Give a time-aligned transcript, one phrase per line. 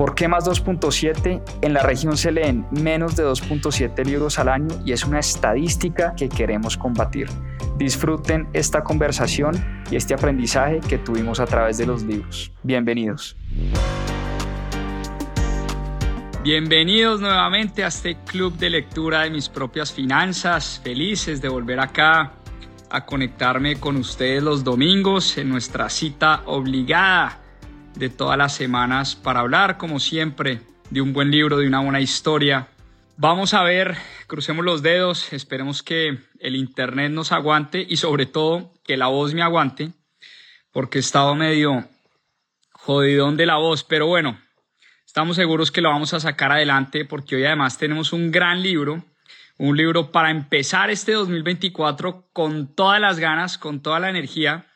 [0.00, 1.42] ¿Por qué más 2.7?
[1.60, 6.14] En la región se leen menos de 2.7 libros al año y es una estadística
[6.16, 7.28] que queremos combatir.
[7.76, 12.50] Disfruten esta conversación y este aprendizaje que tuvimos a través de los libros.
[12.62, 13.36] Bienvenidos.
[16.42, 20.80] Bienvenidos nuevamente a este club de lectura de mis propias finanzas.
[20.82, 22.32] Felices de volver acá
[22.88, 27.39] a conectarme con ustedes los domingos en nuestra cita obligada
[27.96, 32.00] de todas las semanas para hablar, como siempre, de un buen libro, de una buena
[32.00, 32.68] historia
[33.22, 38.72] Vamos a ver, crucemos los dedos, esperemos que el internet nos aguante y sobre todo
[38.82, 39.92] que la voz me aguante,
[40.72, 41.86] porque he estado medio
[42.72, 44.40] jodidón de la voz, pero bueno,
[45.04, 49.04] estamos seguros que lo vamos a sacar adelante porque hoy además tenemos un gran libro,
[49.58, 54.69] un libro para empezar este 2024 con todas las ganas, con toda la energía.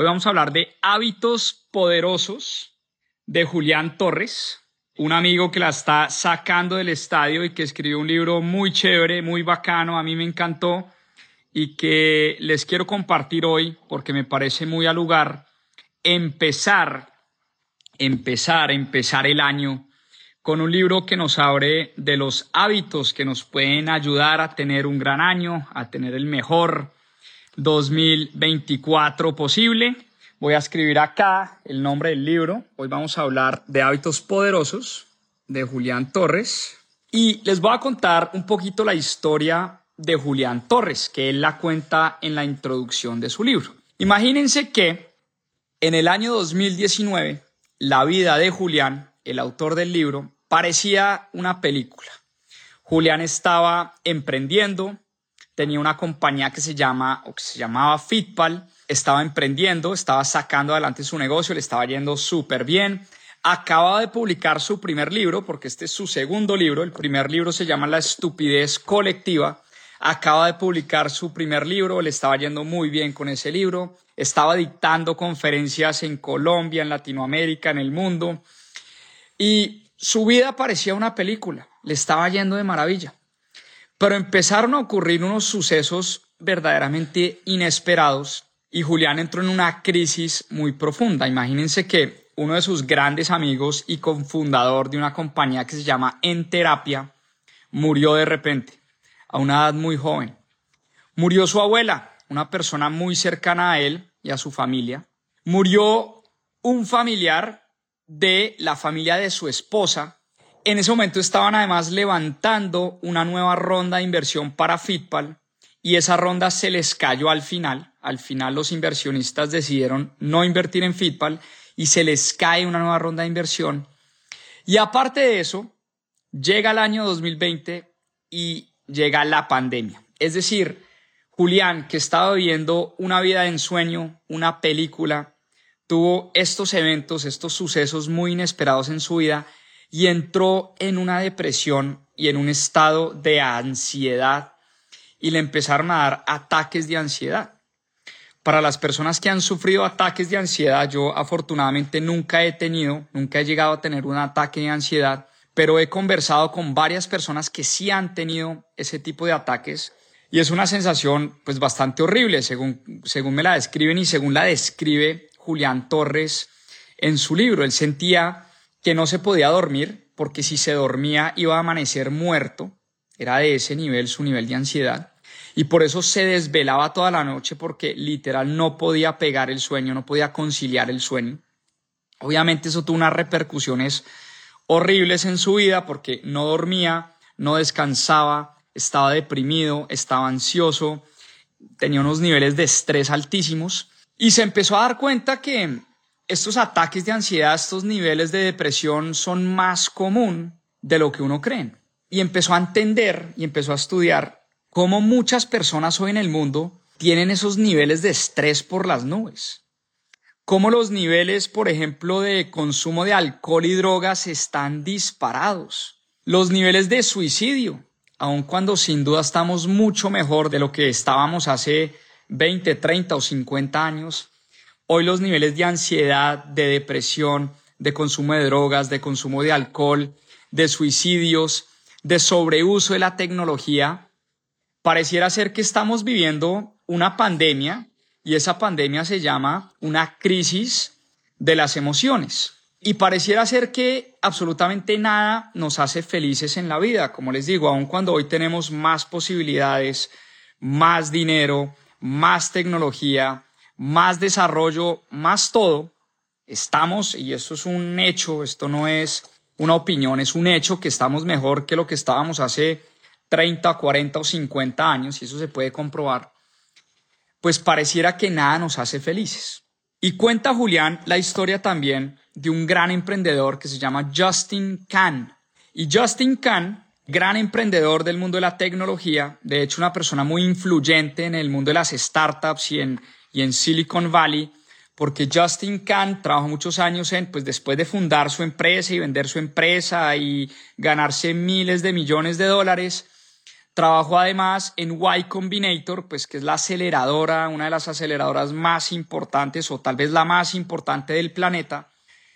[0.00, 2.78] Hoy vamos a hablar de hábitos poderosos
[3.26, 4.60] de Julián Torres
[4.96, 9.22] un amigo que la está sacando del estadio y que escribió un libro muy chévere,
[9.22, 10.86] muy bacano, a mí me encantó
[11.52, 15.46] y que les quiero compartir hoy porque me parece muy al lugar
[16.04, 17.12] empezar,
[17.98, 19.88] empezar, empezar el año
[20.42, 24.86] con un libro que nos abre de los hábitos que nos pueden ayudar a tener
[24.86, 26.92] un gran año, a tener el mejor
[27.58, 29.96] 2024 posible.
[30.38, 32.64] Voy a escribir acá el nombre del libro.
[32.76, 35.06] Hoy vamos a hablar de hábitos poderosos
[35.48, 36.78] de Julián Torres.
[37.10, 41.58] Y les voy a contar un poquito la historia de Julián Torres, que él la
[41.58, 43.74] cuenta en la introducción de su libro.
[43.98, 45.16] Imagínense que
[45.80, 47.42] en el año 2019,
[47.80, 52.10] la vida de Julián, el autor del libro, parecía una película.
[52.82, 54.96] Julián estaba emprendiendo,
[55.58, 60.72] tenía una compañía que se llama o que se llamaba Fitpal estaba emprendiendo, estaba sacando
[60.72, 63.04] adelante su negocio, le estaba yendo súper bien.
[63.42, 66.84] Acaba de publicar su primer libro, porque este es su segundo libro.
[66.84, 69.60] El primer libro se llama La estupidez colectiva.
[69.98, 73.98] Acaba de publicar su primer libro, le estaba yendo muy bien con ese libro.
[74.14, 78.44] Estaba dictando conferencias en Colombia, en Latinoamérica, en el mundo.
[79.36, 83.12] Y su vida parecía una película, le estaba yendo de maravilla.
[83.98, 90.72] Pero empezaron a ocurrir unos sucesos verdaderamente inesperados y Julián entró en una crisis muy
[90.72, 91.26] profunda.
[91.26, 96.18] Imagínense que uno de sus grandes amigos y cofundador de una compañía que se llama
[96.22, 97.14] En Terapia
[97.70, 98.80] murió de repente,
[99.28, 100.38] a una edad muy joven.
[101.16, 105.08] Murió su abuela, una persona muy cercana a él y a su familia.
[105.44, 106.22] Murió
[106.62, 107.66] un familiar
[108.06, 110.17] de la familia de su esposa.
[110.70, 115.40] En ese momento estaban además levantando una nueva ronda de inversión para Fitpal
[115.80, 117.94] y esa ronda se les cayó al final.
[118.02, 121.40] Al final los inversionistas decidieron no invertir en Fitpal
[121.74, 123.88] y se les cae una nueva ronda de inversión.
[124.66, 125.74] Y aparte de eso,
[126.32, 127.90] llega el año 2020
[128.28, 130.02] y llega la pandemia.
[130.18, 130.84] Es decir,
[131.30, 135.38] Julián, que estaba viviendo una vida de ensueño, una película,
[135.86, 139.46] tuvo estos eventos, estos sucesos muy inesperados en su vida
[139.90, 144.54] y entró en una depresión y en un estado de ansiedad
[145.18, 147.54] y le empezaron a dar ataques de ansiedad.
[148.42, 153.40] Para las personas que han sufrido ataques de ansiedad, yo afortunadamente nunca he tenido, nunca
[153.40, 157.64] he llegado a tener un ataque de ansiedad, pero he conversado con varias personas que
[157.64, 159.92] sí han tenido ese tipo de ataques
[160.30, 164.44] y es una sensación pues bastante horrible según, según me la describen y según la
[164.44, 166.50] describe Julián Torres
[166.98, 167.64] en su libro.
[167.64, 168.47] Él sentía
[168.82, 172.78] que no se podía dormir porque si se dormía iba a amanecer muerto
[173.18, 175.12] era de ese nivel su nivel de ansiedad.
[175.54, 179.92] Y por eso se desvelaba toda la noche porque literal no podía pegar el sueño,
[179.92, 181.40] no podía conciliar el sueño.
[182.20, 184.04] Obviamente eso tuvo unas repercusiones
[184.66, 191.02] horribles en su vida porque no dormía, no descansaba, estaba deprimido, estaba ansioso,
[191.76, 195.80] tenía unos niveles de estrés altísimos y se empezó a dar cuenta que
[196.28, 201.40] estos ataques de ansiedad, estos niveles de depresión son más común de lo que uno
[201.40, 201.72] cree
[202.10, 206.80] y empezó a entender y empezó a estudiar cómo muchas personas hoy en el mundo
[206.98, 209.64] tienen esos niveles de estrés por las nubes.
[210.44, 216.00] Cómo los niveles, por ejemplo, de consumo de alcohol y drogas están disparados.
[216.24, 217.84] Los niveles de suicidio,
[218.18, 221.94] aun cuando sin duda estamos mucho mejor de lo que estábamos hace
[222.28, 224.30] 20, 30 o 50 años,
[224.88, 230.16] hoy los niveles de ansiedad, de depresión, de consumo de drogas, de consumo de alcohol,
[230.50, 231.66] de suicidios,
[232.02, 234.10] de sobreuso de la tecnología,
[234.82, 237.88] pareciera ser que estamos viviendo una pandemia
[238.24, 240.98] y esa pandemia se llama una crisis
[241.38, 242.54] de las emociones.
[242.80, 247.12] Y pareciera ser que absolutamente nada nos hace felices en la vida.
[247.12, 250.10] Como les digo, aun cuando hoy tenemos más posibilidades,
[250.60, 253.44] más dinero, más tecnología,
[253.78, 255.94] más desarrollo, más todo,
[256.46, 259.22] estamos, y esto es un hecho, esto no es
[259.56, 262.82] una opinión, es un hecho que estamos mejor que lo que estábamos hace
[263.28, 266.32] 30, 40 o 50 años, y eso se puede comprobar,
[267.40, 269.62] pues pareciera que nada nos hace felices.
[270.00, 275.32] Y cuenta Julián la historia también de un gran emprendedor que se llama Justin Kahn.
[275.72, 280.44] Y Justin Kahn, gran emprendedor del mundo de la tecnología, de hecho una persona muy
[280.44, 283.00] influyente en el mundo de las startups y en,
[283.38, 284.52] y en Silicon Valley,
[284.96, 289.28] porque Justin Kahn trabajó muchos años en, pues después de fundar su empresa y vender
[289.28, 293.06] su empresa y ganarse miles de millones de dólares,
[293.74, 298.90] trabajó además en Y Combinator, pues que es la aceleradora, una de las aceleradoras más
[298.90, 301.92] importantes o tal vez la más importante del planeta.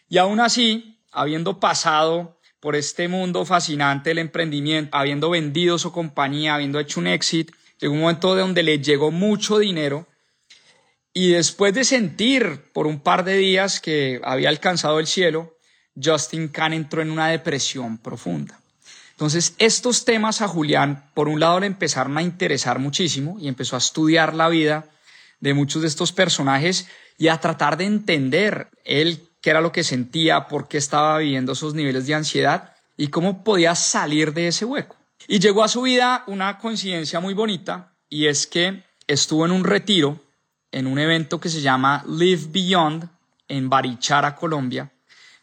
[0.09, 6.55] Y aún así, habiendo pasado por este mundo fascinante del emprendimiento, habiendo vendido su compañía,
[6.55, 10.07] habiendo hecho un éxito, llegó un momento de donde le llegó mucho dinero
[11.15, 15.57] y después de sentir por un par de días que había alcanzado el cielo,
[16.03, 18.59] Justin Kahn entró en una depresión profunda.
[19.11, 23.77] Entonces, estos temas a Julián, por un lado, le empezaron a interesar muchísimo y empezó
[23.77, 24.87] a estudiar la vida
[25.41, 26.89] de muchos de estos personajes
[27.19, 31.53] y a tratar de entender él qué era lo que sentía, por qué estaba viviendo
[31.53, 34.97] esos niveles de ansiedad y cómo podía salir de ese hueco.
[35.29, 39.65] Y llegó a su vida una coincidencia muy bonita y es que estuvo en un
[39.65, 40.21] retiro,
[40.73, 43.09] en un evento que se llama Live Beyond
[43.47, 44.91] en Barichara, Colombia,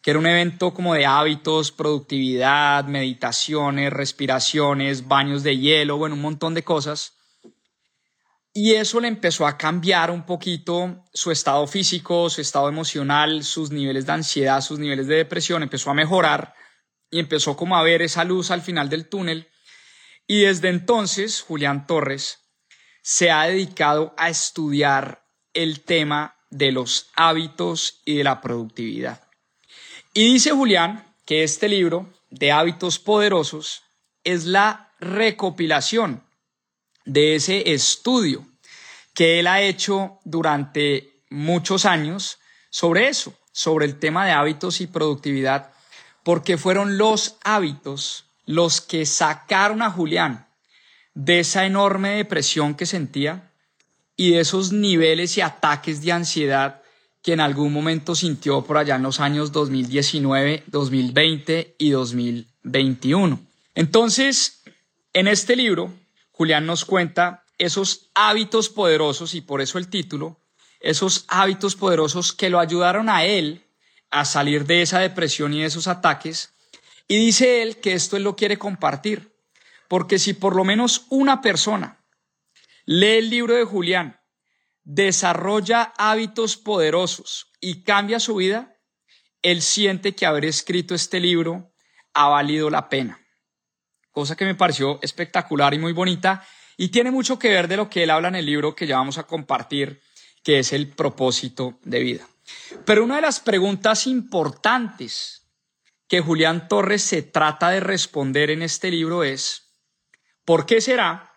[0.02, 6.22] que era un evento como de hábitos, productividad, meditaciones, respiraciones, baños de hielo, bueno, un
[6.22, 7.14] montón de cosas.
[8.52, 13.70] Y eso le empezó a cambiar un poquito su estado físico, su estado emocional, sus
[13.70, 16.56] niveles de ansiedad, sus niveles de depresión, empezó a mejorar
[17.12, 19.48] y empezó como a ver esa luz al final del túnel.
[20.26, 22.40] Y desde entonces, Julián Torres
[23.02, 25.19] se ha dedicado a estudiar
[25.54, 29.22] el tema de los hábitos y de la productividad.
[30.14, 33.84] Y dice Julián que este libro de hábitos poderosos
[34.24, 36.24] es la recopilación
[37.06, 38.46] de ese estudio
[39.14, 44.88] que él ha hecho durante muchos años sobre eso, sobre el tema de hábitos y
[44.88, 45.72] productividad,
[46.24, 50.48] porque fueron los hábitos los que sacaron a Julián
[51.14, 53.49] de esa enorme depresión que sentía
[54.20, 56.82] y de esos niveles y ataques de ansiedad
[57.22, 63.40] que en algún momento sintió por allá en los años 2019, 2020 y 2021.
[63.76, 64.62] Entonces,
[65.14, 65.94] en este libro,
[66.34, 70.38] Julián nos cuenta esos hábitos poderosos, y por eso el título,
[70.82, 73.64] esos hábitos poderosos que lo ayudaron a él
[74.12, 76.52] a salir de esa depresión y de esos ataques.
[77.08, 79.32] Y dice él que esto él lo quiere compartir,
[79.88, 81.99] porque si por lo menos una persona
[82.92, 84.20] lee el libro de Julián,
[84.84, 88.78] desarrolla hábitos poderosos y cambia su vida,
[89.44, 91.72] él siente que haber escrito este libro
[92.16, 93.24] ha valido la pena.
[94.10, 96.44] Cosa que me pareció espectacular y muy bonita
[96.78, 98.98] y tiene mucho que ver de lo que él habla en el libro que ya
[98.98, 100.02] vamos a compartir,
[100.44, 102.28] que es el propósito de vida.
[102.86, 105.48] Pero una de las preguntas importantes
[106.08, 109.76] que Julián Torres se trata de responder en este libro es,
[110.44, 111.29] ¿por qué será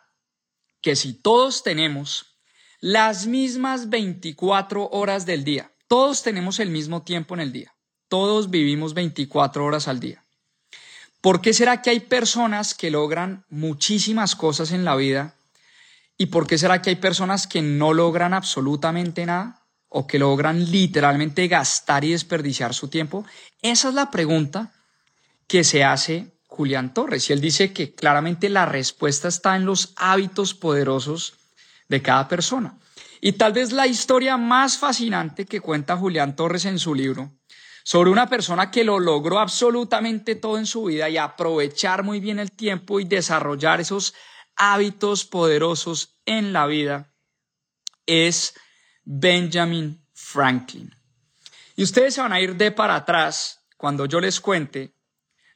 [0.82, 2.36] que si todos tenemos
[2.80, 7.74] las mismas 24 horas del día, todos tenemos el mismo tiempo en el día,
[8.08, 10.22] todos vivimos 24 horas al día,
[11.22, 15.36] ¿Por qué será que hay personas que logran muchísimas cosas en la vida?
[16.18, 19.64] ¿Y por qué será que hay personas que no logran absolutamente nada?
[19.88, 23.24] ¿O que logran literalmente gastar y desperdiciar su tiempo?
[23.62, 24.72] Esa es la pregunta
[25.46, 27.30] que se hace Julián Torres.
[27.30, 31.34] Y él dice que claramente la respuesta está en los hábitos poderosos
[31.88, 32.78] de cada persona.
[33.22, 37.32] Y tal vez la historia más fascinante que cuenta Julián Torres en su libro
[37.84, 42.38] sobre una persona que lo logró absolutamente todo en su vida y aprovechar muy bien
[42.38, 44.14] el tiempo y desarrollar esos
[44.54, 47.14] hábitos poderosos en la vida,
[48.06, 48.54] es
[49.04, 50.94] Benjamin Franklin.
[51.76, 54.94] Y ustedes se van a ir de para atrás cuando yo les cuente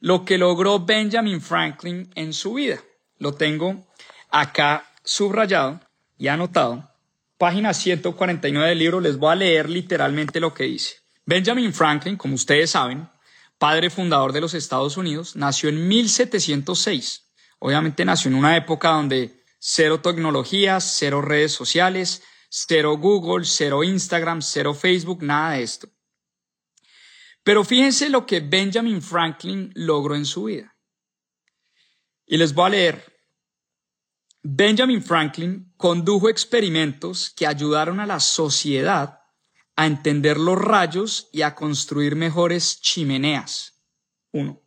[0.00, 2.80] lo que logró Benjamin Franklin en su vida.
[3.18, 3.86] Lo tengo
[4.30, 5.80] acá subrayado
[6.18, 6.90] y anotado.
[7.38, 10.96] página 149 del libro, les voy a leer literalmente lo que dice.
[11.26, 13.08] Benjamin Franklin, como ustedes saben,
[13.58, 17.26] padre fundador de los Estados Unidos, nació en 1706.
[17.58, 24.40] Obviamente nació en una época donde cero tecnologías, cero redes sociales, cero Google, cero Instagram,
[24.40, 25.88] cero Facebook, nada de esto.
[27.46, 30.76] Pero fíjense lo que Benjamin Franklin logró en su vida.
[32.26, 33.20] Y les voy a leer.
[34.42, 39.20] Benjamin Franklin condujo experimentos que ayudaron a la sociedad
[39.76, 43.80] a entender los rayos y a construir mejores chimeneas.
[44.32, 44.60] 1.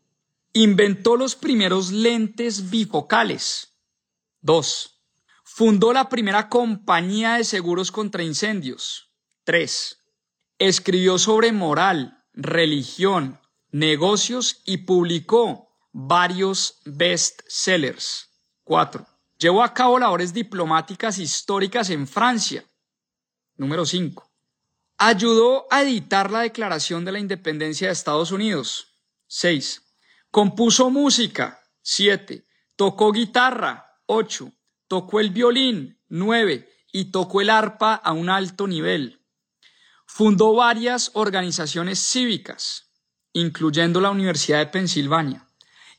[0.53, 3.75] Inventó los primeros lentes bifocales.
[4.39, 5.01] 2.
[5.43, 9.11] Fundó la primera compañía de seguros contra incendios.
[9.43, 9.97] 3.
[10.59, 13.39] Escribió sobre moral, religión,
[13.71, 18.29] negocios y publicó varios bestsellers.
[18.63, 19.05] 4.
[19.37, 22.63] Llevó a cabo labores diplomáticas históricas en Francia.
[23.55, 24.29] Número 5.
[24.97, 28.99] Ayudó a editar la Declaración de la Independencia de Estados Unidos.
[29.27, 29.81] 6.
[30.29, 31.61] Compuso música.
[31.81, 32.45] 7.
[32.75, 33.85] Tocó guitarra.
[34.05, 34.53] 8
[34.89, 39.18] tocó el violín, nueve, y tocó el arpa a un alto nivel.
[40.11, 42.89] Fundó varias organizaciones cívicas,
[43.31, 45.47] incluyendo la Universidad de Pensilvania,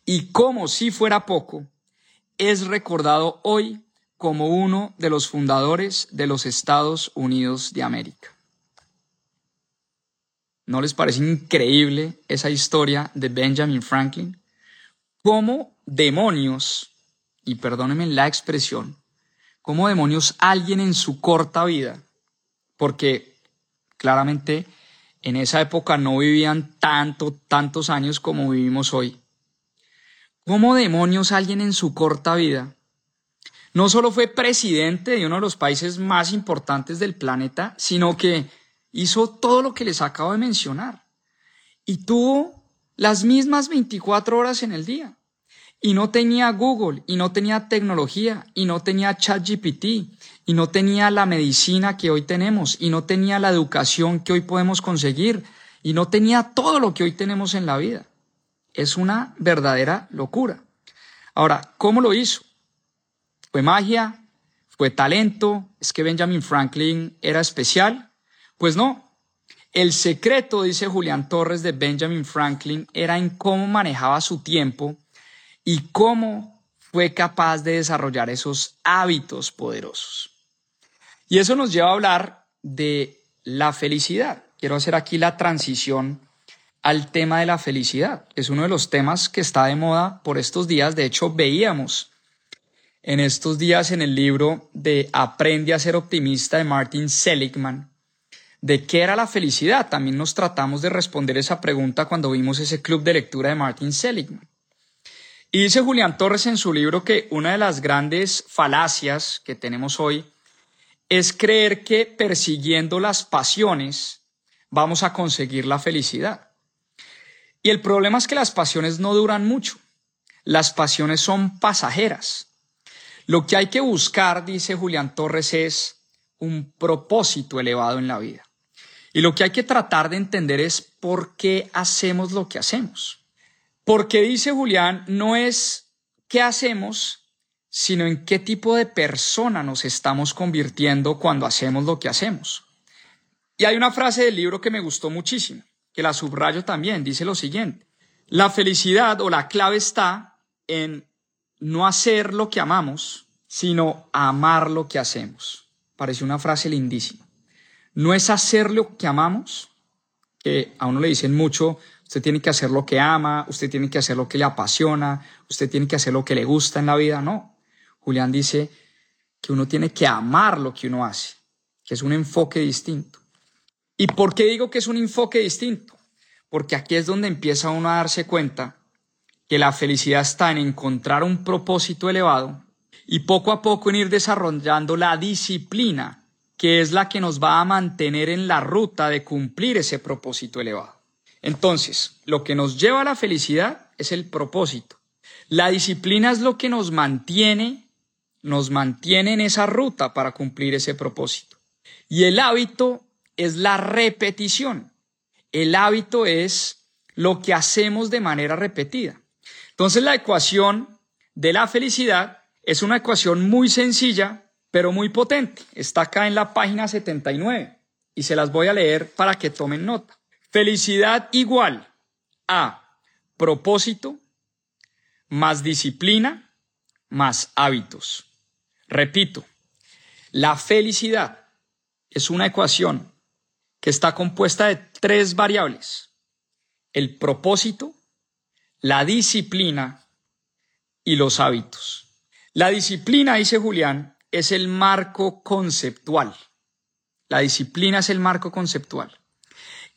[0.04, 1.64] y como si fuera poco,
[2.36, 3.84] es recordado hoy
[4.16, 8.34] como uno de los fundadores de los Estados Unidos de América.
[10.66, 14.42] ¿No les parece increíble esa historia de Benjamin Franklin?
[15.22, 16.90] ¿Cómo demonios
[17.44, 18.96] y perdónenme la expresión,
[19.62, 22.02] cómo demonios alguien en su corta vida,
[22.76, 23.29] porque
[24.00, 24.66] claramente
[25.20, 29.20] en esa época no vivían tanto, tantos años como vivimos hoy.
[30.46, 32.74] ¿Cómo demonios alguien en su corta vida
[33.74, 38.48] no solo fue presidente de uno de los países más importantes del planeta, sino que
[38.90, 41.04] hizo todo lo que les acabo de mencionar
[41.84, 42.64] y tuvo
[42.96, 45.14] las mismas 24 horas en el día?
[45.80, 49.84] Y no tenía Google, y no tenía tecnología, y no tenía ChatGPT,
[50.44, 54.42] y no tenía la medicina que hoy tenemos, y no tenía la educación que hoy
[54.42, 55.42] podemos conseguir,
[55.82, 58.06] y no tenía todo lo que hoy tenemos en la vida.
[58.74, 60.62] Es una verdadera locura.
[61.34, 62.42] Ahora, ¿cómo lo hizo?
[63.50, 64.22] ¿Fue magia?
[64.68, 65.66] ¿Fue talento?
[65.80, 68.10] ¿Es que Benjamin Franklin era especial?
[68.58, 69.16] Pues no.
[69.72, 74.96] El secreto, dice Julián Torres, de Benjamin Franklin era en cómo manejaba su tiempo
[75.72, 80.30] y cómo fue capaz de desarrollar esos hábitos poderosos.
[81.28, 84.42] Y eso nos lleva a hablar de la felicidad.
[84.58, 86.26] Quiero hacer aquí la transición
[86.82, 88.26] al tema de la felicidad.
[88.34, 90.96] Es uno de los temas que está de moda por estos días.
[90.96, 92.10] De hecho, veíamos
[93.04, 97.92] en estos días en el libro de Aprende a ser optimista de Martin Seligman
[98.60, 99.88] de qué era la felicidad.
[99.88, 103.92] También nos tratamos de responder esa pregunta cuando vimos ese club de lectura de Martin
[103.92, 104.49] Seligman.
[105.52, 109.98] Y dice Julián Torres en su libro que una de las grandes falacias que tenemos
[109.98, 110.24] hoy
[111.08, 114.20] es creer que persiguiendo las pasiones
[114.70, 116.50] vamos a conseguir la felicidad.
[117.64, 119.78] Y el problema es que las pasiones no duran mucho.
[120.44, 122.46] Las pasiones son pasajeras.
[123.26, 125.96] Lo que hay que buscar, dice Julián Torres, es
[126.38, 128.44] un propósito elevado en la vida.
[129.12, 133.19] Y lo que hay que tratar de entender es por qué hacemos lo que hacemos.
[133.90, 135.90] Porque dice Julián, no es
[136.28, 137.24] qué hacemos,
[137.70, 142.62] sino en qué tipo de persona nos estamos convirtiendo cuando hacemos lo que hacemos.
[143.56, 147.24] Y hay una frase del libro que me gustó muchísimo, que la subrayo también, dice
[147.24, 147.88] lo siguiente,
[148.28, 150.36] la felicidad o la clave está
[150.68, 151.04] en
[151.58, 155.68] no hacer lo que amamos, sino amar lo que hacemos.
[155.96, 157.26] Parece una frase lindísima.
[157.94, 159.70] No es hacer lo que amamos,
[160.38, 163.88] que a uno le dicen mucho, Usted tiene que hacer lo que ama, usted tiene
[163.88, 166.86] que hacer lo que le apasiona, usted tiene que hacer lo que le gusta en
[166.86, 167.22] la vida.
[167.22, 167.54] No.
[168.00, 168.68] Julián dice
[169.40, 171.36] que uno tiene que amar lo que uno hace,
[171.84, 173.20] que es un enfoque distinto.
[173.96, 175.96] ¿Y por qué digo que es un enfoque distinto?
[176.48, 178.78] Porque aquí es donde empieza uno a darse cuenta
[179.46, 182.64] que la felicidad está en encontrar un propósito elevado
[183.06, 186.26] y poco a poco en ir desarrollando la disciplina
[186.56, 190.60] que es la que nos va a mantener en la ruta de cumplir ese propósito
[190.60, 190.99] elevado.
[191.42, 194.96] Entonces, lo que nos lleva a la felicidad es el propósito.
[195.48, 197.88] La disciplina es lo que nos mantiene,
[198.42, 201.56] nos mantiene en esa ruta para cumplir ese propósito.
[202.08, 203.02] Y el hábito
[203.36, 204.92] es la repetición.
[205.52, 209.20] El hábito es lo que hacemos de manera repetida.
[209.70, 210.88] Entonces la ecuación
[211.34, 215.62] de la felicidad es una ecuación muy sencilla pero muy potente.
[215.74, 217.76] Está acá en la página 79
[218.14, 220.19] y se las voy a leer para que tomen nota.
[220.50, 221.86] Felicidad igual
[222.48, 222.96] a
[223.36, 224.18] propósito
[225.28, 226.50] más disciplina
[227.08, 228.24] más hábitos.
[228.88, 229.44] Repito,
[230.32, 231.48] la felicidad
[232.08, 233.12] es una ecuación
[233.80, 236.10] que está compuesta de tres variables.
[236.92, 237.94] El propósito,
[238.80, 240.08] la disciplina
[241.04, 242.08] y los hábitos.
[242.52, 246.34] La disciplina, dice Julián, es el marco conceptual.
[247.28, 249.19] La disciplina es el marco conceptual.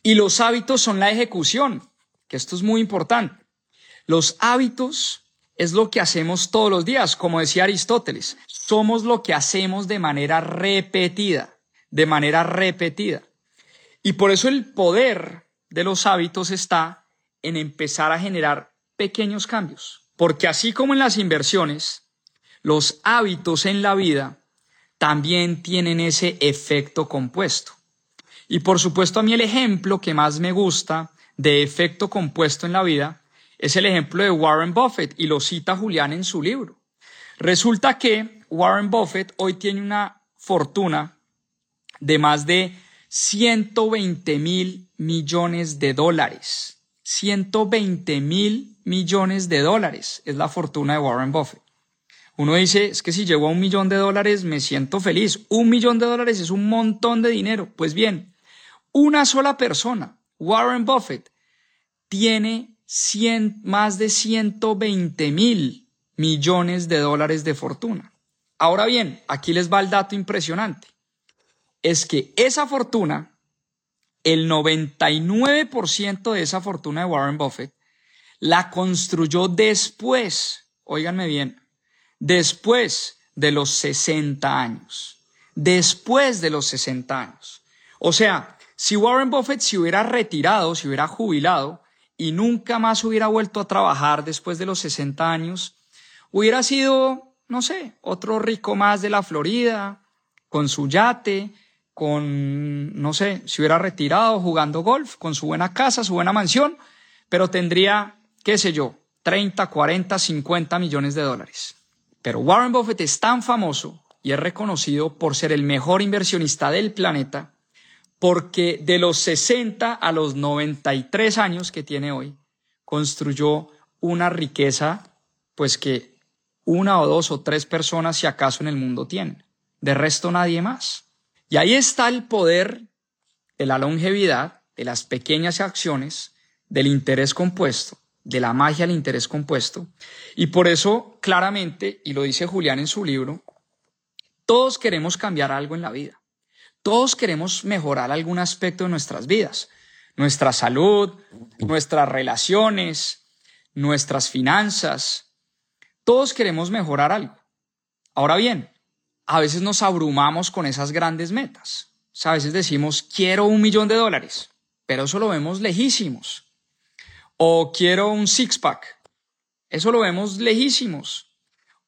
[0.04, 1.90] Y los hábitos son la ejecución,
[2.28, 3.44] que esto es muy importante.
[4.06, 5.24] Los hábitos
[5.56, 8.38] es lo que hacemos todos los días, como decía Aristóteles.
[8.48, 11.58] Somos lo que hacemos de manera repetida,
[11.90, 13.24] de manera repetida.
[14.02, 17.08] Y por eso el poder de los hábitos está
[17.42, 20.10] en empezar a generar pequeños cambios.
[20.18, 22.10] Porque así como en las inversiones,
[22.62, 24.44] los hábitos en la vida
[24.98, 27.74] también tienen ese efecto compuesto.
[28.48, 32.74] Y por supuesto a mí el ejemplo que más me gusta de efecto compuesto en
[32.74, 33.22] la vida
[33.58, 36.80] es el ejemplo de Warren Buffett y lo cita Julián en su libro.
[37.38, 41.18] Resulta que Warren Buffett hoy tiene una fortuna
[42.00, 42.76] de más de
[43.08, 46.82] 120 mil millones de dólares.
[47.04, 51.62] 120 mil millones de dólares es la fortuna de Warren Buffett.
[52.36, 55.42] Uno dice, es que si llego a un millón de dólares me siento feliz.
[55.50, 57.70] Un millón de dólares es un montón de dinero.
[57.76, 58.33] Pues bien,
[58.94, 61.32] una sola persona, Warren Buffett,
[62.08, 62.78] tiene
[63.64, 68.14] más de 120 mil millones de dólares de fortuna.
[68.60, 70.88] Ahora bien, aquí les va el dato impresionante.
[71.82, 73.38] Es que esa fortuna,
[74.24, 77.74] el 99% de esa fortuna de Warren Buffett,
[78.40, 81.62] la construyó después, óiganme bien,
[82.20, 85.18] después de los 60 años.
[85.56, 87.64] Después de los 60 años.
[88.00, 88.53] O sea,
[88.84, 91.82] si Warren Buffett se hubiera retirado, se hubiera jubilado
[92.18, 95.78] y nunca más hubiera vuelto a trabajar después de los 60 años,
[96.32, 100.02] hubiera sido, no sé, otro rico más de la Florida,
[100.50, 101.54] con su yate,
[101.94, 106.78] con, no sé, se hubiera retirado jugando golf, con su buena casa, su buena mansión,
[107.30, 111.78] pero tendría, qué sé yo, 30, 40, 50 millones de dólares.
[112.22, 116.92] Pero Warren Buffett es tan famoso y es reconocido por ser el mejor inversionista del
[116.92, 117.54] planeta
[118.24, 122.38] porque de los 60 a los 93 años que tiene hoy,
[122.86, 123.68] construyó
[124.00, 125.20] una riqueza
[125.56, 126.16] pues que
[126.64, 129.44] una o dos o tres personas si acaso en el mundo tienen.
[129.82, 131.10] De resto nadie más.
[131.50, 132.84] Y ahí está el poder
[133.58, 136.34] de la longevidad, de las pequeñas acciones,
[136.70, 139.88] del interés compuesto, de la magia del interés compuesto.
[140.38, 143.44] Y por eso, claramente, y lo dice Julián en su libro,
[144.46, 146.23] todos queremos cambiar algo en la vida.
[146.84, 149.70] Todos queremos mejorar algún aspecto de nuestras vidas.
[150.18, 151.18] Nuestra salud,
[151.58, 153.26] nuestras relaciones,
[153.74, 155.34] nuestras finanzas.
[156.04, 157.36] Todos queremos mejorar algo.
[158.14, 158.70] Ahora bien,
[159.26, 161.96] a veces nos abrumamos con esas grandes metas.
[162.26, 164.50] a veces decimos, quiero un millón de dólares,
[164.86, 166.54] pero eso lo vemos lejísimos.
[167.38, 168.86] O quiero un six-pack.
[169.70, 171.32] Eso lo vemos lejísimos.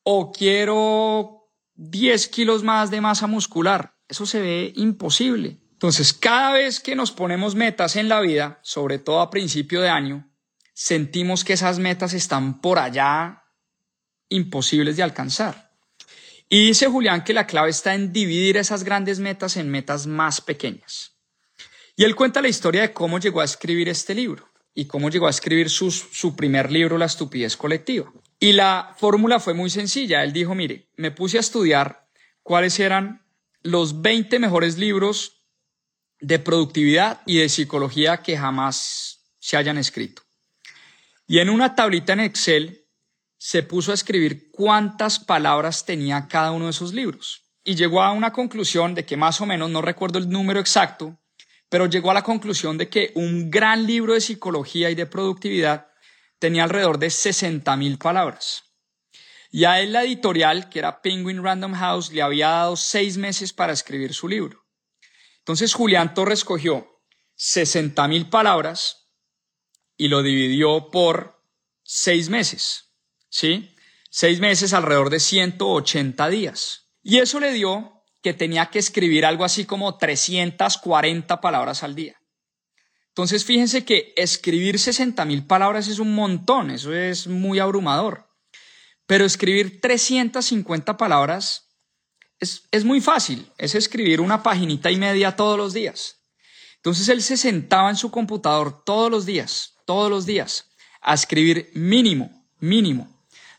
[0.03, 3.94] O quiero 10 kilos más de masa muscular.
[4.08, 5.58] Eso se ve imposible.
[5.72, 9.89] Entonces, cada vez que nos ponemos metas en la vida, sobre todo a principio de
[9.89, 10.32] año,
[10.74, 13.44] sentimos que esas metas están por allá
[14.30, 15.72] imposibles de alcanzar.
[16.48, 20.41] Y dice Julián que la clave está en dividir esas grandes metas en metas más
[20.41, 21.13] pequeñas.
[21.96, 25.28] Y él cuenta la historia de cómo llegó a escribir este libro y cómo llegó
[25.28, 28.12] a escribir su, su primer libro, La estupidez colectiva.
[28.39, 30.24] Y la fórmula fue muy sencilla.
[30.24, 32.08] Él dijo, mire, me puse a estudiar
[32.44, 33.25] cuáles eran
[33.65, 35.41] los 20 mejores libros
[36.19, 40.21] de productividad y de psicología que jamás se hayan escrito.
[41.28, 42.86] Y en una tablita en Excel
[43.38, 47.41] se puso a escribir cuántas palabras tenía cada uno de esos libros.
[47.63, 51.19] Y llegó a una conclusión de que más o menos, no recuerdo el número exacto,
[51.67, 55.88] pero llegó a la conclusión de que un gran libro de psicología y de productividad
[56.38, 58.64] tenía alrededor de 60 mil palabras.
[59.56, 63.54] Y a él la editorial, que era Penguin Random House, le había dado seis meses
[63.54, 64.65] para escribir su libro.
[65.38, 67.02] Entonces Julián Torres cogió
[67.36, 69.08] 60 mil palabras
[69.96, 71.41] y lo dividió por
[71.84, 72.91] seis meses,
[73.30, 73.74] ¿sí?
[74.10, 76.89] Seis meses alrededor de 180 días.
[77.02, 82.22] Y eso le dio que tenía que escribir algo así como 340 palabras al día.
[83.08, 88.25] Entonces fíjense que escribir 60 mil palabras es un montón, eso es muy abrumador.
[89.06, 91.70] Pero escribir 350 palabras
[92.39, 96.22] es, es muy fácil, es escribir una paginita y media todos los días.
[96.78, 100.70] Entonces él se sentaba en su computador todos los días, todos los días,
[101.02, 103.08] a escribir mínimo, mínimo,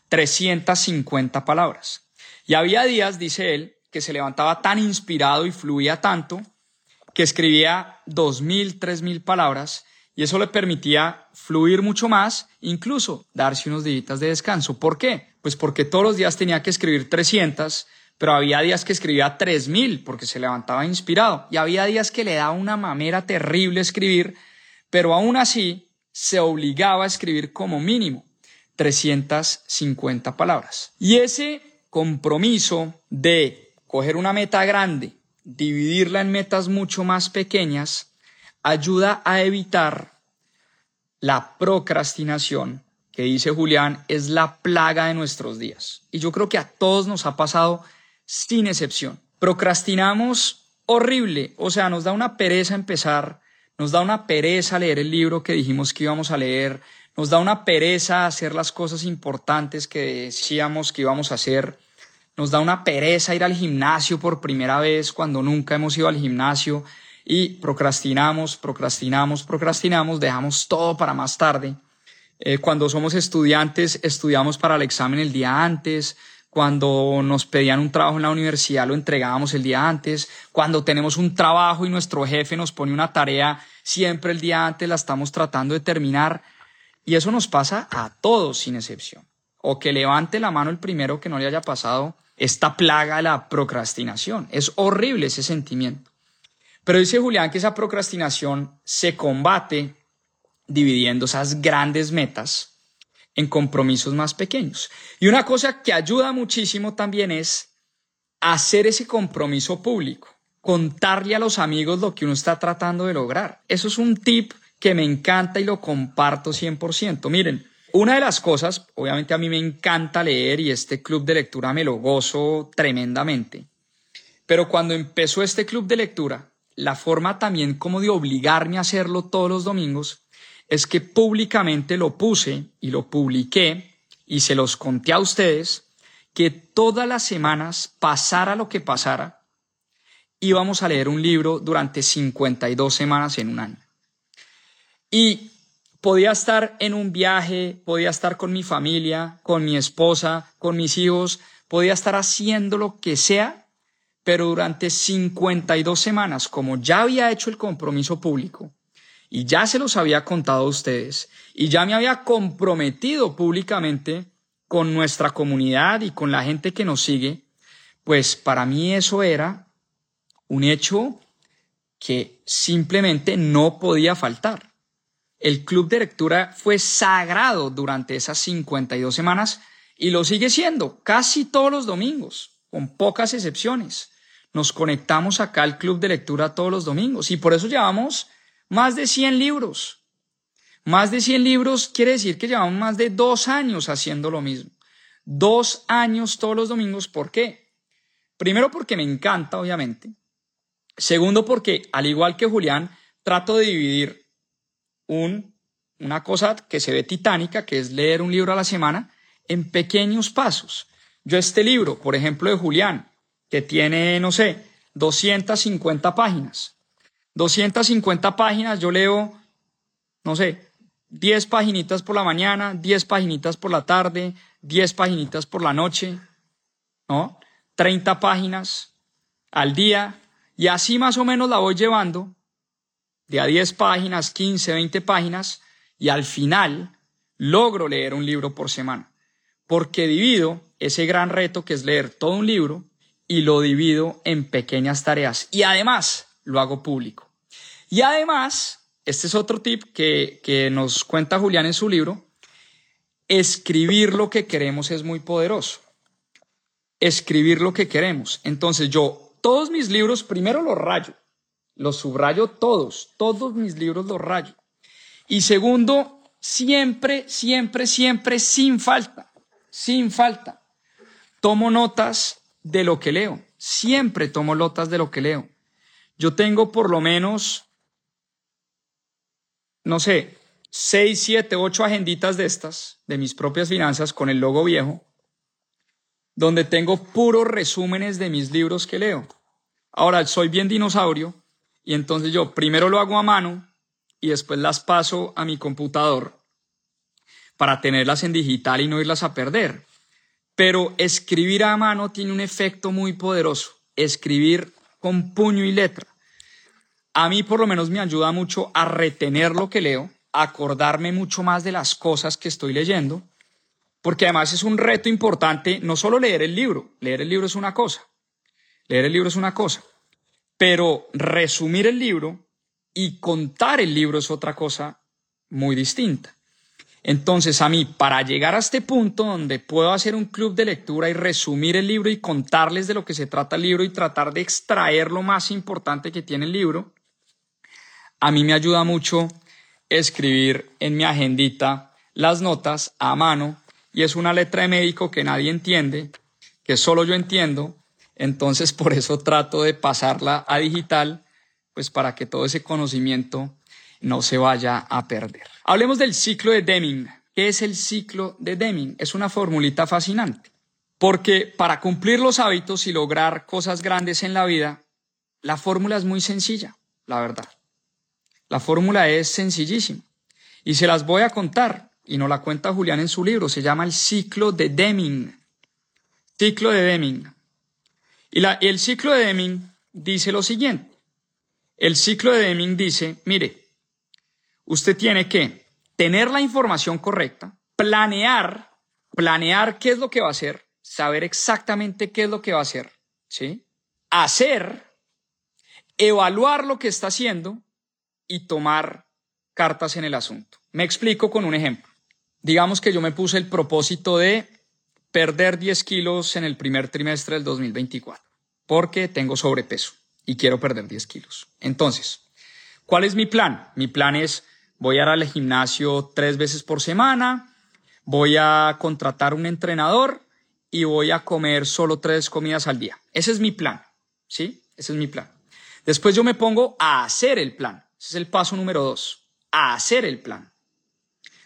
[0.09, 2.07] 350 palabras.
[2.45, 6.41] Y había días, dice él, que se levantaba tan inspirado y fluía tanto
[7.13, 9.85] que escribía 2.000, 3.000 palabras
[10.17, 14.79] y eso le permitía fluir mucho más, incluso darse unos días de descanso.
[14.79, 15.35] ¿Por qué?
[15.43, 17.85] Pues porque todos los días tenía que escribir 300,
[18.17, 22.33] pero había días que escribía 3000 porque se levantaba inspirado y había días que le
[22.33, 24.33] daba una mamera terrible escribir,
[24.89, 28.25] pero aún así se obligaba a escribir como mínimo
[28.75, 30.93] 350 palabras.
[30.97, 38.16] Y ese compromiso de coger una meta grande, dividirla en metas mucho más pequeñas,
[38.67, 40.19] ayuda a evitar
[41.21, 46.01] la procrastinación, que dice Julián, es la plaga de nuestros días.
[46.11, 47.83] Y yo creo que a todos nos ha pasado
[48.25, 49.19] sin excepción.
[49.39, 53.39] Procrastinamos horrible, o sea, nos da una pereza empezar,
[53.77, 56.81] nos da una pereza leer el libro que dijimos que íbamos a leer,
[57.15, 61.79] nos da una pereza hacer las cosas importantes que decíamos que íbamos a hacer,
[62.35, 66.17] nos da una pereza ir al gimnasio por primera vez cuando nunca hemos ido al
[66.17, 66.83] gimnasio
[67.29, 71.75] y procrastinamos, procrastinamos, procrastinamos, dejamos todo para más tarde.
[72.39, 76.15] Eh, cuando somos estudiantes, estudiamos para el examen el día antes,
[76.49, 81.17] cuando nos pedían un trabajo en la universidad lo entregábamos el día antes, cuando tenemos
[81.17, 85.33] un trabajo y nuestro jefe nos pone una tarea, siempre el día antes la estamos
[85.33, 86.41] tratando de terminar.
[87.03, 89.27] Y eso nos pasa a todos sin excepción.
[89.57, 93.23] O que levante la mano el primero que no le haya pasado esta plaga de
[93.23, 94.47] la procrastinación.
[94.49, 96.11] Es horrible ese sentimiento.
[96.87, 99.93] Pero dice Julián que esa procrastinación se combate
[100.67, 102.79] dividiendo esas grandes metas
[103.35, 104.89] en compromisos más pequeños.
[105.19, 107.73] Y una cosa que ayuda muchísimo también es
[108.39, 110.29] hacer ese compromiso público,
[110.61, 113.63] contarle a los amigos lo que uno está tratando de lograr.
[113.67, 117.29] Eso es un tip que me encanta y lo comparto 100%.
[117.29, 121.33] Miren, una de las cosas, obviamente a mí me encanta leer y este club de
[121.33, 123.67] lectura me lo gozo tremendamente,
[124.45, 129.23] pero cuando empezó este club de lectura, la forma también como de obligarme a hacerlo
[129.23, 130.21] todos los domingos
[130.69, 135.85] es que públicamente lo puse y lo publiqué y se los conté a ustedes
[136.33, 139.41] que todas las semanas, pasara lo que pasara,
[140.39, 143.77] íbamos a leer un libro durante 52 semanas en un año.
[145.09, 145.49] Y
[145.99, 150.97] podía estar en un viaje, podía estar con mi familia, con mi esposa, con mis
[150.99, 153.66] hijos, podía estar haciendo lo que sea,
[154.27, 158.73] pero durante 52 semanas, como ya había hecho el compromiso público,
[159.29, 164.25] y ya se los había contado a ustedes y ya me había comprometido públicamente
[164.67, 167.45] con nuestra comunidad y con la gente que nos sigue,
[168.03, 169.69] pues para mí eso era
[170.49, 171.21] un hecho
[171.97, 174.73] que simplemente no podía faltar.
[175.39, 179.61] El club de lectura fue sagrado durante esas 52 semanas
[179.95, 184.11] y lo sigue siendo casi todos los domingos, con pocas excepciones.
[184.57, 188.27] Nos conectamos acá al club de lectura todos los domingos y por eso llevamos
[188.69, 189.99] más de 100 libros.
[190.83, 194.71] Más de 100 libros quiere decir que llevamos más de dos años haciendo lo mismo.
[195.25, 197.07] Dos años todos los domingos.
[197.07, 197.71] ¿Por qué?
[198.35, 200.09] Primero porque me encanta, obviamente.
[200.97, 202.89] Segundo porque, al igual que Julián,
[203.21, 204.25] trato de dividir
[205.05, 205.55] un,
[205.99, 209.13] una cosa que se ve titánica, que es leer un libro a la semana,
[209.47, 210.87] en pequeños pasos.
[211.23, 213.11] Yo este libro, por ejemplo, de Julián,
[213.49, 216.75] que tiene, no sé, 250 páginas,
[217.35, 219.39] 250 páginas, yo leo,
[220.23, 220.67] no sé,
[221.09, 226.19] 10 paginitas por la mañana, 10 paginitas por la tarde, 10 paginitas por la noche,
[227.07, 227.39] ¿no?
[227.75, 228.95] 30 páginas
[229.51, 230.19] al día.
[230.55, 232.35] Y así más o menos la voy llevando
[233.27, 235.61] de a 10 páginas, 15, 20 páginas
[235.97, 236.97] y al final
[237.37, 239.11] logro leer un libro por semana.
[239.67, 242.83] Porque divido ese gran reto que es leer todo un libro
[243.27, 247.29] y lo divido en pequeñas tareas y además lo hago público.
[247.89, 252.25] Y además, este es otro tip que, que nos cuenta Julián en su libro,
[253.27, 255.81] escribir lo que queremos es muy poderoso.
[256.99, 258.39] Escribir lo que queremos.
[258.43, 261.13] Entonces yo todos mis libros primero los rayo,
[261.75, 264.55] los subrayo todos, todos mis libros los rayo.
[265.27, 269.31] Y segundo, siempre, siempre, siempre, sin falta,
[269.69, 270.63] sin falta,
[271.41, 273.41] tomo notas de lo que leo.
[273.57, 275.49] Siempre tomo notas de lo que leo.
[276.17, 277.67] Yo tengo por lo menos
[279.87, 280.37] no sé,
[280.69, 285.01] seis, siete, ocho agenditas de estas, de mis propias finanzas, con el logo viejo,
[286.35, 289.25] donde tengo puros resúmenes de mis libros que leo.
[289.93, 291.33] Ahora, soy bien dinosaurio
[291.83, 293.65] y entonces yo primero lo hago a mano
[294.19, 296.37] y después las paso a mi computador
[297.55, 299.86] para tenerlas en digital y no irlas a perder.
[300.57, 303.73] Pero escribir a mano tiene un efecto muy poderoso.
[303.95, 306.07] Escribir con puño y letra.
[307.13, 311.11] A mí por lo menos me ayuda mucho a retener lo que leo, a acordarme
[311.11, 313.21] mucho más de las cosas que estoy leyendo,
[314.01, 317.55] porque además es un reto importante no solo leer el libro, leer el libro es
[317.55, 318.01] una cosa,
[318.87, 319.83] leer el libro es una cosa,
[320.57, 322.47] pero resumir el libro
[322.95, 325.03] y contar el libro es otra cosa
[325.49, 326.36] muy distinta.
[327.07, 331.09] Entonces, a mí, para llegar a este punto donde puedo hacer un club de lectura
[331.09, 334.33] y resumir el libro y contarles de lo que se trata el libro y tratar
[334.33, 336.93] de extraer lo más importante que tiene el libro,
[338.19, 339.29] a mí me ayuda mucho
[339.87, 343.55] escribir en mi agendita las notas a mano
[343.93, 346.11] y es una letra de médico que nadie entiende,
[346.65, 347.77] que solo yo entiendo,
[348.15, 351.23] entonces por eso trato de pasarla a digital,
[351.73, 353.56] pues para que todo ese conocimiento
[354.01, 355.43] no se vaya a perder.
[355.63, 357.07] Hablemos del ciclo de Deming.
[357.35, 358.95] ¿Qué es el ciclo de Deming?
[358.97, 360.51] Es una formulita fascinante,
[360.97, 364.81] porque para cumplir los hábitos y lograr cosas grandes en la vida,
[365.41, 367.47] la fórmula es muy sencilla, la verdad.
[368.49, 370.01] La fórmula es sencillísima
[370.63, 373.61] y se las voy a contar y nos la cuenta Julián en su libro, se
[373.61, 375.37] llama el ciclo de Deming.
[376.37, 377.33] Ciclo de Deming.
[378.31, 380.89] Y, la, el ciclo de Deming dice lo siguiente.
[381.77, 383.66] El ciclo de Deming dice, mire,
[384.67, 388.71] usted tiene que tener la información correcta, planear,
[389.15, 392.59] planear qué es lo que va a hacer, saber exactamente qué es lo que va
[392.59, 392.91] a hacer,
[393.27, 393.65] ¿sí?
[394.09, 394.83] Hacer,
[395.97, 397.57] evaluar lo que está haciendo
[398.27, 399.07] y tomar
[399.53, 400.59] cartas en el asunto.
[400.71, 401.91] Me explico con un ejemplo.
[402.41, 404.47] Digamos que yo me puse el propósito de
[405.11, 408.23] perder 10 kilos en el primer trimestre del 2024,
[408.65, 409.93] porque tengo sobrepeso
[410.25, 411.47] y quiero perder 10 kilos.
[411.59, 412.19] Entonces,
[412.85, 413.71] ¿cuál es mi plan?
[413.75, 414.43] Mi plan es
[414.79, 417.53] voy a ir al gimnasio tres veces por semana,
[418.03, 420.21] voy a contratar un entrenador
[420.71, 422.99] y voy a comer solo tres comidas al día.
[423.13, 423.83] Ese es mi plan,
[424.27, 424.63] ¿sí?
[424.75, 425.31] Ese es mi plan.
[425.85, 427.85] Después yo me pongo a hacer el plan.
[427.99, 430.51] Ese es el paso número dos, a hacer el plan.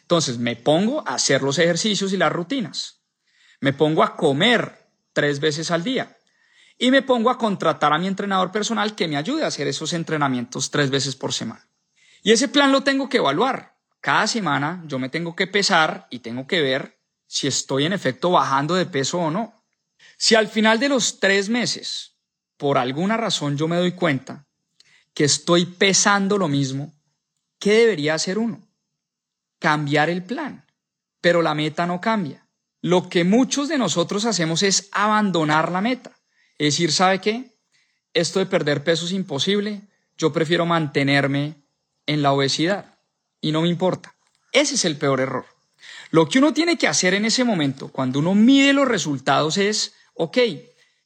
[0.01, 3.01] Entonces me pongo a hacer los ejercicios y las rutinas.
[3.61, 6.17] Me pongo a comer tres veces al día.
[6.77, 9.93] Y me pongo a contratar a mi entrenador personal que me ayude a hacer esos
[9.93, 11.70] entrenamientos tres veces por semana.
[12.23, 13.77] Y ese plan lo tengo que evaluar.
[13.99, 18.31] Cada semana yo me tengo que pesar y tengo que ver si estoy en efecto
[18.31, 19.63] bajando de peso o no.
[20.17, 22.17] Si al final de los tres meses,
[22.57, 24.47] por alguna razón yo me doy cuenta
[25.13, 26.93] que estoy pesando lo mismo,
[27.59, 28.67] ¿qué debería hacer uno?
[29.59, 30.65] Cambiar el plan.
[31.21, 32.47] Pero la meta no cambia.
[32.81, 36.11] Lo que muchos de nosotros hacemos es abandonar la meta.
[36.57, 37.55] Es decir, ¿sabe qué?
[38.13, 39.81] Esto de perder peso es imposible.
[40.17, 41.60] Yo prefiero mantenerme
[42.05, 42.97] en la obesidad
[43.39, 44.13] y no me importa.
[44.51, 45.45] Ese es el peor error.
[46.11, 49.93] Lo que uno tiene que hacer en ese momento, cuando uno mide los resultados, es,
[50.13, 50.37] ok,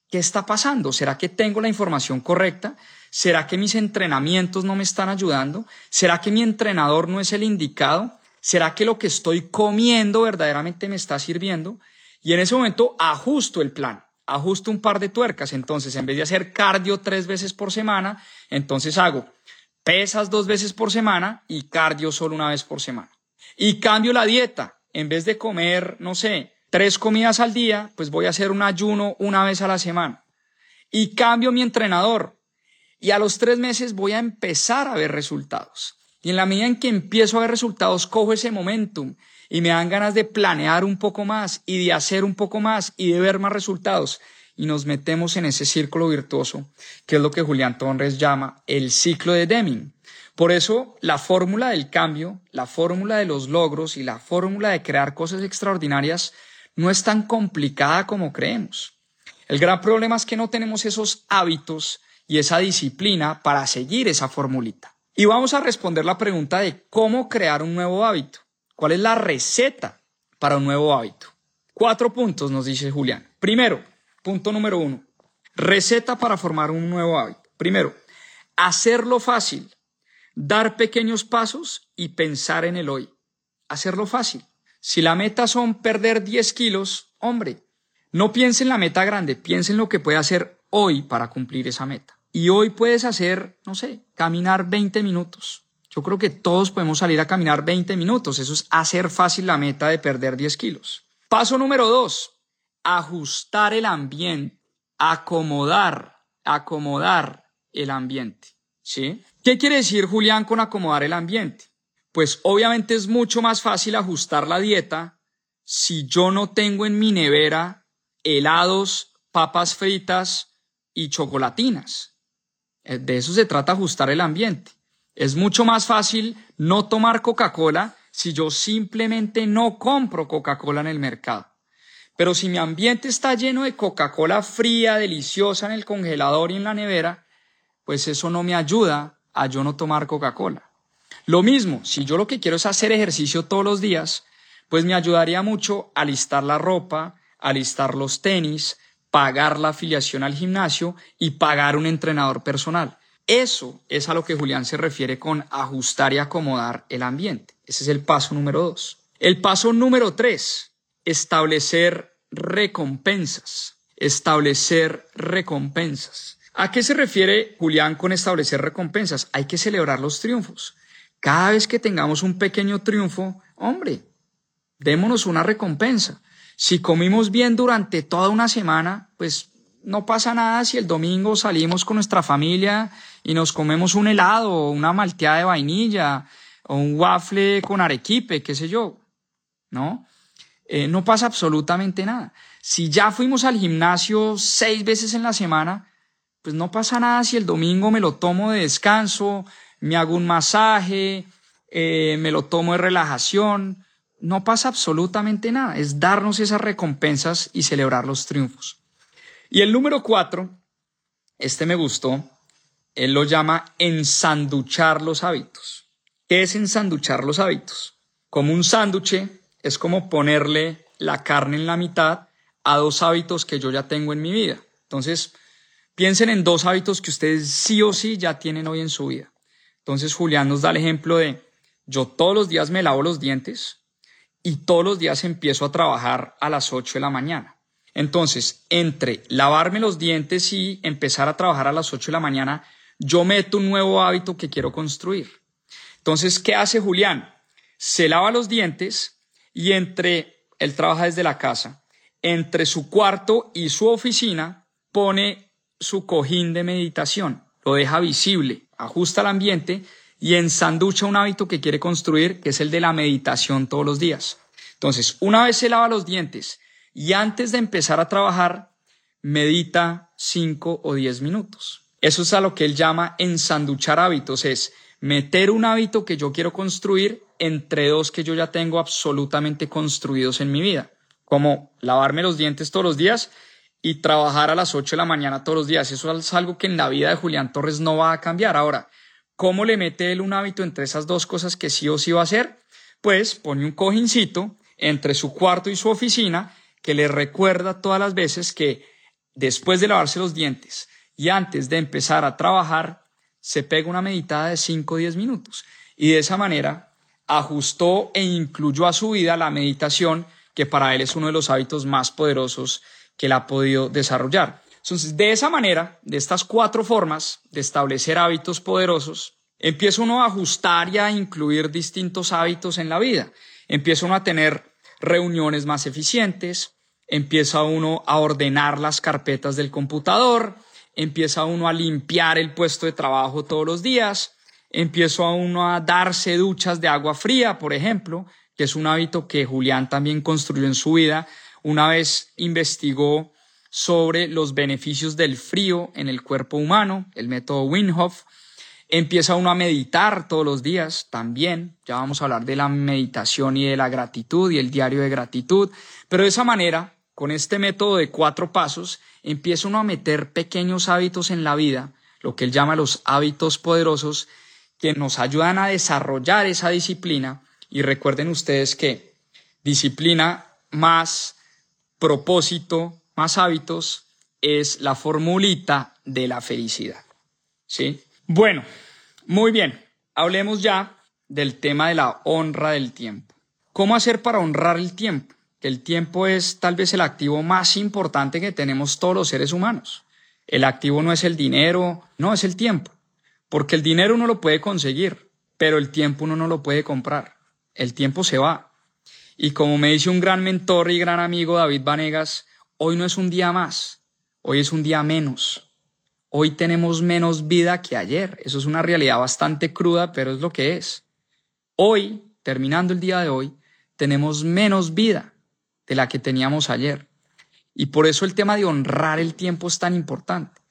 [0.10, 0.92] ¿qué está pasando?
[0.92, 2.76] ¿Será que tengo la información correcta?
[3.12, 5.66] ¿Será que mis entrenamientos no me están ayudando?
[5.90, 8.20] ¿Será que mi entrenador no es el indicado?
[8.42, 11.80] ¿Será que lo que estoy comiendo verdaderamente me está sirviendo?
[12.22, 15.54] Y en ese momento ajusto el plan, ajusto un par de tuercas.
[15.54, 19.28] Entonces, en vez de hacer cardio tres veces por semana, entonces hago
[19.86, 23.12] pesas dos veces por semana y cardio solo una vez por semana.
[23.56, 24.82] Y cambio la dieta.
[24.92, 28.62] En vez de comer, no sé, tres comidas al día, pues voy a hacer un
[28.62, 30.26] ayuno una vez a la semana.
[30.90, 32.42] Y cambio mi entrenador.
[33.00, 35.96] Y a los tres meses voy a empezar a ver resultados.
[36.22, 39.16] Y en la medida en que empiezo a ver resultados, cojo ese momentum
[39.50, 42.94] y me dan ganas de planear un poco más y de hacer un poco más
[42.98, 44.20] y de ver más resultados
[44.56, 46.70] y nos metemos en ese círculo virtuoso,
[47.06, 49.94] que es lo que Julián Torres llama el ciclo de Deming.
[50.36, 54.84] Por eso la fórmula del cambio, la fórmula de los logros y la fórmula de
[54.84, 56.34] crear cosas extraordinarias
[56.76, 59.00] no es tan complicada como creemos.
[59.48, 64.28] El gran problema es que no tenemos esos hábitos y esa disciplina para seguir esa
[64.28, 64.96] formulita.
[65.16, 68.40] Y vamos a responder la pregunta de cómo crear un nuevo hábito.
[68.76, 70.02] ¿Cuál es la receta
[70.40, 71.28] para un nuevo hábito?
[71.74, 73.26] Cuatro puntos nos dice Julián.
[73.40, 73.82] Primero,
[74.26, 75.04] Punto número uno.
[75.54, 77.44] Receta para formar un nuevo hábito.
[77.58, 77.96] Primero,
[78.56, 79.72] hacerlo fácil,
[80.34, 83.08] dar pequeños pasos y pensar en el hoy.
[83.70, 84.44] Hacerlo fácil.
[84.80, 87.68] Si la meta son perder 10 kilos, hombre,
[88.12, 91.68] no piense en la meta grande, piense en lo que puede hacer hoy para cumplir
[91.68, 92.20] esa meta.
[92.32, 95.66] Y hoy puedes hacer, no sé, caminar 20 minutos.
[95.92, 98.40] Yo creo que todos podemos salir a caminar 20 minutos.
[98.40, 101.06] Eso es hacer fácil la meta de perder 10 kilos.
[101.30, 102.35] Paso número dos,
[102.86, 104.62] ajustar el ambiente,
[104.98, 107.44] acomodar, acomodar
[107.74, 108.50] el ambiente.
[108.82, 109.24] ¿Sí?
[109.44, 111.66] ¿Qué quiere decir Julián con acomodar el ambiente?
[112.12, 115.20] Pues obviamente es mucho más fácil ajustar la dieta
[115.64, 117.88] si yo no tengo en mi nevera
[118.24, 120.60] helados, papas fritas
[120.94, 122.16] y chocolatinas.
[122.84, 124.72] Eh, de eso se trata ajustar el ambiente.
[125.16, 131.00] Es mucho más fácil no tomar Coca-Cola si yo simplemente no compro Coca-Cola en el
[131.00, 131.55] mercado.
[132.16, 136.64] Pero si mi ambiente está lleno de Coca-Cola fría, deliciosa en el congelador y en
[136.64, 137.26] la nevera,
[137.84, 140.70] pues eso no me ayuda a yo no tomar Coca-Cola.
[141.26, 144.24] Lo mismo, si yo lo que quiero es hacer ejercicio todos los días,
[144.70, 146.06] pues me ayudaría mucho a
[146.42, 148.78] la ropa, a listar los tenis,
[149.12, 152.98] pagar la afiliación al gimnasio y pagar un entrenador personal.
[153.28, 157.56] Eso es a lo que Julián se refiere con ajustar y acomodar el ambiente.
[157.66, 159.00] Ese es el paso número dos.
[159.20, 160.74] El paso número tres,
[161.06, 163.78] establecer recompensas.
[163.96, 166.40] Establecer recompensas.
[166.54, 169.30] ¿A qué se refiere Julián con establecer recompensas?
[169.32, 170.76] Hay que celebrar los triunfos.
[171.20, 174.04] Cada vez que tengamos un pequeño triunfo, hombre,
[174.80, 176.22] démonos una recompensa.
[176.56, 179.50] Si comimos bien durante toda una semana, pues
[179.84, 182.92] no pasa nada si el domingo salimos con nuestra familia
[183.24, 186.26] y nos comemos un helado una malteada de vainilla
[186.64, 188.98] o un waffle con arequipe, qué sé yo,
[189.70, 190.08] ¿no?
[190.68, 192.34] Eh, no pasa absolutamente nada.
[192.62, 195.92] Si ya fuimos al gimnasio seis veces en la semana,
[196.42, 199.46] pues no pasa nada si el domingo me lo tomo de descanso,
[199.80, 201.26] me hago un masaje,
[201.70, 203.86] eh, me lo tomo de relajación.
[204.20, 205.78] No pasa absolutamente nada.
[205.78, 208.78] Es darnos esas recompensas y celebrar los triunfos.
[209.50, 210.50] Y el número cuatro,
[211.38, 212.24] este me gustó,
[212.96, 215.90] él lo llama ensanduchar los hábitos.
[216.28, 218.00] ¿Qué es ensanduchar los hábitos?
[218.30, 219.30] Como un sánduche
[219.66, 222.28] es como ponerle la carne en la mitad
[222.64, 224.60] a dos hábitos que yo ya tengo en mi vida.
[224.84, 225.34] Entonces,
[225.96, 229.34] piensen en dos hábitos que ustedes sí o sí ya tienen hoy en su vida.
[229.80, 231.42] Entonces, Julián nos da el ejemplo de
[231.88, 233.80] yo todos los días me lavo los dientes
[234.44, 237.58] y todos los días empiezo a trabajar a las 8 de la mañana.
[237.96, 242.64] Entonces, entre lavarme los dientes y empezar a trabajar a las 8 de la mañana,
[243.00, 245.42] yo meto un nuevo hábito que quiero construir.
[245.98, 247.34] Entonces, ¿qué hace Julián?
[247.78, 249.15] Se lava los dientes
[249.56, 251.84] y entre, él trabaja desde la casa,
[252.22, 259.22] entre su cuarto y su oficina pone su cojín de meditación, lo deja visible, ajusta
[259.22, 259.84] el ambiente
[260.20, 263.98] y ensanducha un hábito que quiere construir, que es el de la meditación todos los
[263.98, 264.40] días.
[264.74, 266.60] Entonces, una vez se lava los dientes
[266.94, 268.76] y antes de empezar a trabajar,
[269.22, 271.92] medita cinco o diez minutos.
[272.02, 276.32] Eso es a lo que él llama ensanduchar hábitos, es meter un hábito que yo
[276.32, 280.92] quiero construir entre dos que yo ya tengo absolutamente construidos en mi vida,
[281.24, 283.32] como lavarme los dientes todos los días
[283.82, 285.92] y trabajar a las 8 de la mañana todos los días.
[285.92, 288.58] Eso es algo que en la vida de Julián Torres no va a cambiar.
[288.58, 288.90] Ahora,
[289.36, 292.22] ¿cómo le mete él un hábito entre esas dos cosas que sí o sí va
[292.22, 292.58] a hacer?
[293.02, 298.14] Pues pone un cojincito entre su cuarto y su oficina que le recuerda todas las
[298.14, 298.86] veces que
[299.36, 303.05] después de lavarse los dientes y antes de empezar a trabajar,
[303.46, 305.66] se pega una meditada de 5 o 10 minutos.
[305.96, 306.96] Y de esa manera
[307.28, 311.52] ajustó e incluyó a su vida la meditación, que para él es uno de los
[311.52, 312.82] hábitos más poderosos
[313.16, 314.64] que él ha podido desarrollar.
[314.78, 320.26] Entonces, de esa manera, de estas cuatro formas de establecer hábitos poderosos, empieza uno a
[320.26, 323.32] ajustar y a incluir distintos hábitos en la vida.
[323.68, 326.72] Empieza uno a tener reuniones más eficientes,
[327.08, 330.56] empieza uno a ordenar las carpetas del computador,
[330.96, 334.36] empieza uno a limpiar el puesto de trabajo todos los días,
[334.70, 338.26] empiezo a uno a darse duchas de agua fría, por ejemplo,
[338.58, 341.28] que es un hábito que Julián también construyó en su vida.
[341.64, 343.34] Una vez investigó
[343.70, 348.24] sobre los beneficios del frío en el cuerpo humano, el método Winhoff.
[348.88, 351.78] Empieza uno a meditar todos los días también.
[351.86, 355.10] Ya vamos a hablar de la meditación y de la gratitud y el diario de
[355.10, 355.72] gratitud.
[356.08, 360.88] Pero de esa manera, con este método de cuatro pasos, empieza uno a meter pequeños
[360.88, 364.28] hábitos en la vida, lo que él llama los hábitos poderosos,
[364.78, 367.42] que nos ayudan a desarrollar esa disciplina.
[367.70, 369.16] Y recuerden ustedes que
[369.64, 371.38] disciplina más
[372.00, 374.06] propósito, más hábitos,
[374.42, 377.04] es la formulita de la felicidad.
[377.66, 378.02] ¿Sí?
[378.28, 378.64] Bueno,
[379.26, 379.84] muy bien.
[380.14, 380.98] Hablemos ya
[381.28, 383.34] del tema de la honra del tiempo.
[383.74, 385.35] ¿Cómo hacer para honrar el tiempo?
[385.66, 390.04] El tiempo es tal vez el activo más importante que tenemos todos los seres humanos.
[390.46, 392.92] El activo no es el dinero, no es el tiempo.
[393.50, 397.38] Porque el dinero uno lo puede conseguir, pero el tiempo uno no lo puede comprar.
[397.74, 398.74] El tiempo se va.
[399.38, 402.46] Y como me dice un gran mentor y gran amigo David Vanegas,
[402.78, 404.04] hoy no es un día más,
[404.44, 405.72] hoy es un día menos.
[406.30, 408.40] Hoy tenemos menos vida que ayer.
[408.46, 411.06] Eso es una realidad bastante cruda, pero es lo que es.
[411.76, 413.52] Hoy, terminando el día de hoy,
[413.96, 415.32] tenemos menos vida
[415.88, 417.08] de la que teníamos ayer.
[417.74, 420.62] Y por eso el tema de honrar el tiempo es tan importante.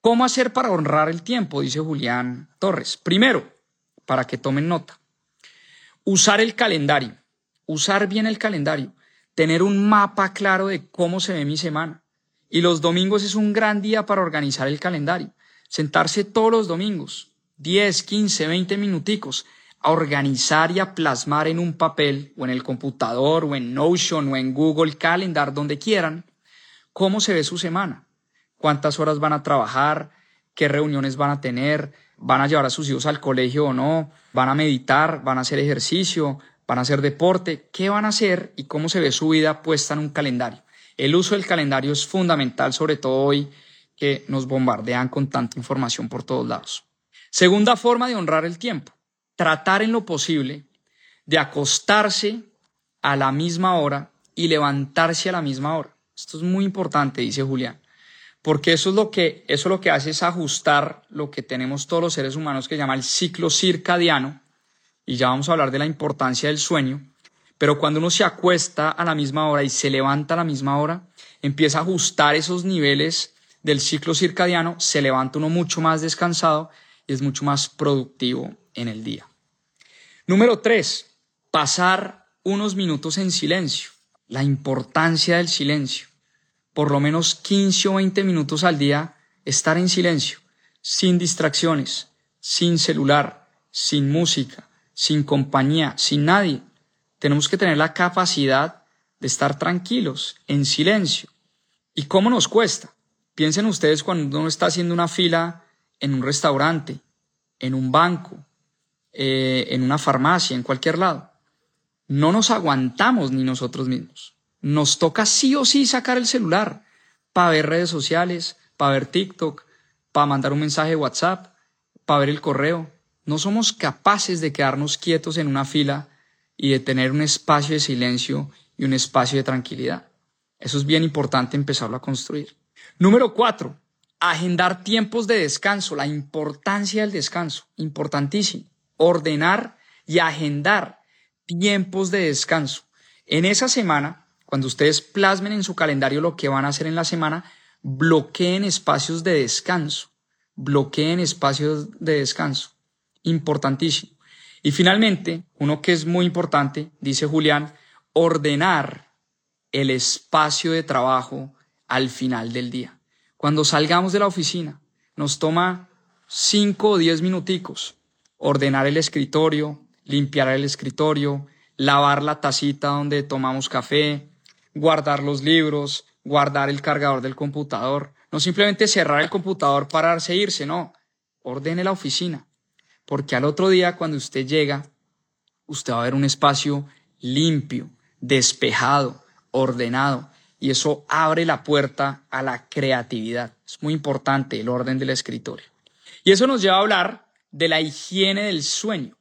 [0.00, 1.60] ¿Cómo hacer para honrar el tiempo?
[1.60, 2.96] Dice Julián Torres.
[2.96, 3.54] Primero,
[4.04, 5.00] para que tomen nota,
[6.04, 7.16] usar el calendario,
[7.66, 8.94] usar bien el calendario,
[9.34, 12.04] tener un mapa claro de cómo se ve mi semana.
[12.48, 15.34] Y los domingos es un gran día para organizar el calendario.
[15.68, 19.46] Sentarse todos los domingos, 10, 15, 20 minuticos,
[19.84, 24.32] a organizar y a plasmar en un papel o en el computador o en Notion
[24.32, 26.24] o en Google Calendar, donde quieran,
[26.94, 28.06] cómo se ve su semana,
[28.56, 30.08] cuántas horas van a trabajar,
[30.54, 34.10] qué reuniones van a tener, van a llevar a sus hijos al colegio o no,
[34.32, 38.54] van a meditar, van a hacer ejercicio, van a hacer deporte, qué van a hacer
[38.56, 40.62] y cómo se ve su vida puesta en un calendario.
[40.96, 43.50] El uso del calendario es fundamental, sobre todo hoy
[43.96, 46.84] que nos bombardean con tanta información por todos lados.
[47.30, 48.93] Segunda forma de honrar el tiempo
[49.36, 50.64] tratar en lo posible
[51.26, 52.42] de acostarse
[53.02, 55.94] a la misma hora y levantarse a la misma hora.
[56.16, 57.80] Esto es muy importante, dice Julián,
[58.42, 62.02] porque eso es lo que eso lo que hace es ajustar lo que tenemos todos
[62.02, 64.40] los seres humanos que llama el ciclo circadiano
[65.06, 67.00] y ya vamos a hablar de la importancia del sueño,
[67.58, 70.78] pero cuando uno se acuesta a la misma hora y se levanta a la misma
[70.78, 71.06] hora,
[71.42, 76.70] empieza a ajustar esos niveles del ciclo circadiano, se levanta uno mucho más descansado
[77.06, 79.26] y es mucho más productivo en el día.
[80.26, 81.18] Número tres,
[81.50, 83.90] pasar unos minutos en silencio.
[84.26, 86.08] La importancia del silencio.
[86.72, 90.38] Por lo menos 15 o 20 minutos al día estar en silencio,
[90.80, 92.08] sin distracciones,
[92.40, 96.62] sin celular, sin música, sin compañía, sin nadie.
[97.18, 98.84] Tenemos que tener la capacidad
[99.20, 101.30] de estar tranquilos, en silencio.
[101.94, 102.94] ¿Y cómo nos cuesta?
[103.34, 105.63] Piensen ustedes cuando uno está haciendo una fila
[106.00, 107.00] en un restaurante,
[107.58, 108.44] en un banco,
[109.12, 111.30] eh, en una farmacia, en cualquier lado.
[112.08, 114.36] No nos aguantamos ni nosotros mismos.
[114.60, 116.84] Nos toca sí o sí sacar el celular
[117.32, 119.64] para ver redes sociales, para ver TikTok,
[120.12, 121.54] para mandar un mensaje de WhatsApp,
[122.04, 122.90] para ver el correo.
[123.24, 126.08] No somos capaces de quedarnos quietos en una fila
[126.56, 130.08] y de tener un espacio de silencio y un espacio de tranquilidad.
[130.58, 132.56] Eso es bien importante empezarlo a construir.
[132.98, 133.78] Número cuatro,
[134.30, 141.00] agendar tiempos de descanso, la importancia del descanso, importantísimo ordenar y agendar
[141.46, 142.82] tiempos de descanso.
[143.26, 146.94] En esa semana, cuando ustedes plasmen en su calendario lo que van a hacer en
[146.94, 147.44] la semana,
[147.82, 150.10] bloqueen espacios de descanso.
[150.54, 152.70] Bloqueen espacios de descanso.
[153.22, 154.16] Importantísimo.
[154.62, 157.74] Y finalmente, uno que es muy importante, dice Julián,
[158.12, 159.12] ordenar
[159.72, 161.54] el espacio de trabajo
[161.88, 163.00] al final del día.
[163.44, 164.80] Cuando salgamos de la oficina,
[165.16, 165.90] nos toma
[166.26, 167.94] cinco o diez minuticos
[168.38, 174.30] ordenar el escritorio, limpiar el escritorio, lavar la tacita donde tomamos café,
[174.74, 178.14] guardar los libros, guardar el cargador del computador.
[178.32, 180.94] No simplemente cerrar el computador, pararse e irse, no.
[181.42, 182.46] Ordene la oficina.
[183.04, 184.88] Porque al otro día, cuando usted llega,
[185.66, 186.86] usted va a ver un espacio
[187.20, 187.90] limpio,
[188.20, 190.30] despejado, ordenado.
[190.64, 193.52] Y eso abre la puerta a la creatividad.
[193.66, 195.66] Es muy importante el orden del escritorio.
[196.24, 199.14] Y eso nos lleva a hablar de la higiene del sueño,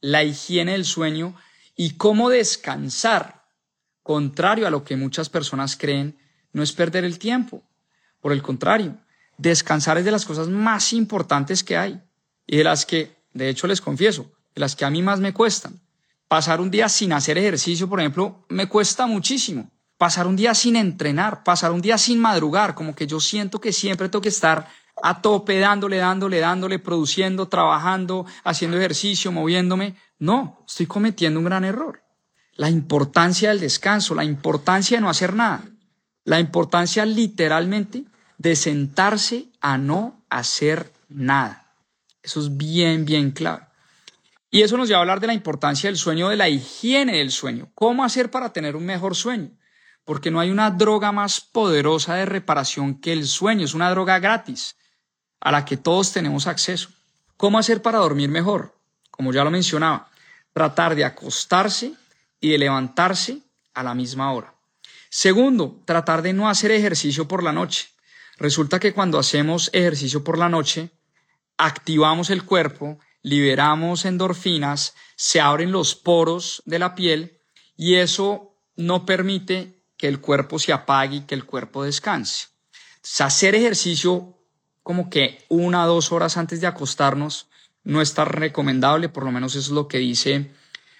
[0.00, 1.36] la higiene del sueño
[1.76, 3.44] y cómo descansar,
[4.02, 6.18] contrario a lo que muchas personas creen,
[6.54, 7.62] no es perder el tiempo.
[8.22, 8.96] Por el contrario,
[9.36, 12.00] descansar es de las cosas más importantes que hay
[12.46, 15.34] y de las que, de hecho les confieso, de las que a mí más me
[15.34, 15.82] cuestan.
[16.28, 19.70] Pasar un día sin hacer ejercicio, por ejemplo, me cuesta muchísimo.
[19.98, 23.72] Pasar un día sin entrenar, pasar un día sin madrugar, como que yo siento que
[23.72, 24.68] siempre tengo que estar
[25.02, 29.96] a tope, dándole, dándole, dándole, produciendo, trabajando, haciendo ejercicio, moviéndome.
[30.18, 32.02] No, estoy cometiendo un gran error.
[32.54, 35.64] La importancia del descanso, la importancia de no hacer nada,
[36.24, 38.04] la importancia literalmente
[38.36, 41.72] de sentarse a no hacer nada.
[42.22, 43.66] Eso es bien, bien claro.
[44.50, 47.30] Y eso nos lleva a hablar de la importancia del sueño, de la higiene del
[47.30, 47.68] sueño.
[47.74, 49.50] ¿Cómo hacer para tener un mejor sueño?
[50.08, 53.66] Porque no hay una droga más poderosa de reparación que el sueño.
[53.66, 54.74] Es una droga gratis
[55.38, 56.88] a la que todos tenemos acceso.
[57.36, 58.74] ¿Cómo hacer para dormir mejor?
[59.10, 60.08] Como ya lo mencionaba,
[60.54, 61.92] tratar de acostarse
[62.40, 63.42] y de levantarse
[63.74, 64.54] a la misma hora.
[65.10, 67.90] Segundo, tratar de no hacer ejercicio por la noche.
[68.38, 70.88] Resulta que cuando hacemos ejercicio por la noche,
[71.58, 77.42] activamos el cuerpo, liberamos endorfinas, se abren los poros de la piel
[77.76, 82.46] y eso no permite que el cuerpo se apague y que el cuerpo descanse.
[83.18, 84.38] hacer ejercicio
[84.82, 87.48] como que una o dos horas antes de acostarnos
[87.84, 90.50] no está recomendable, por lo menos eso es lo que dice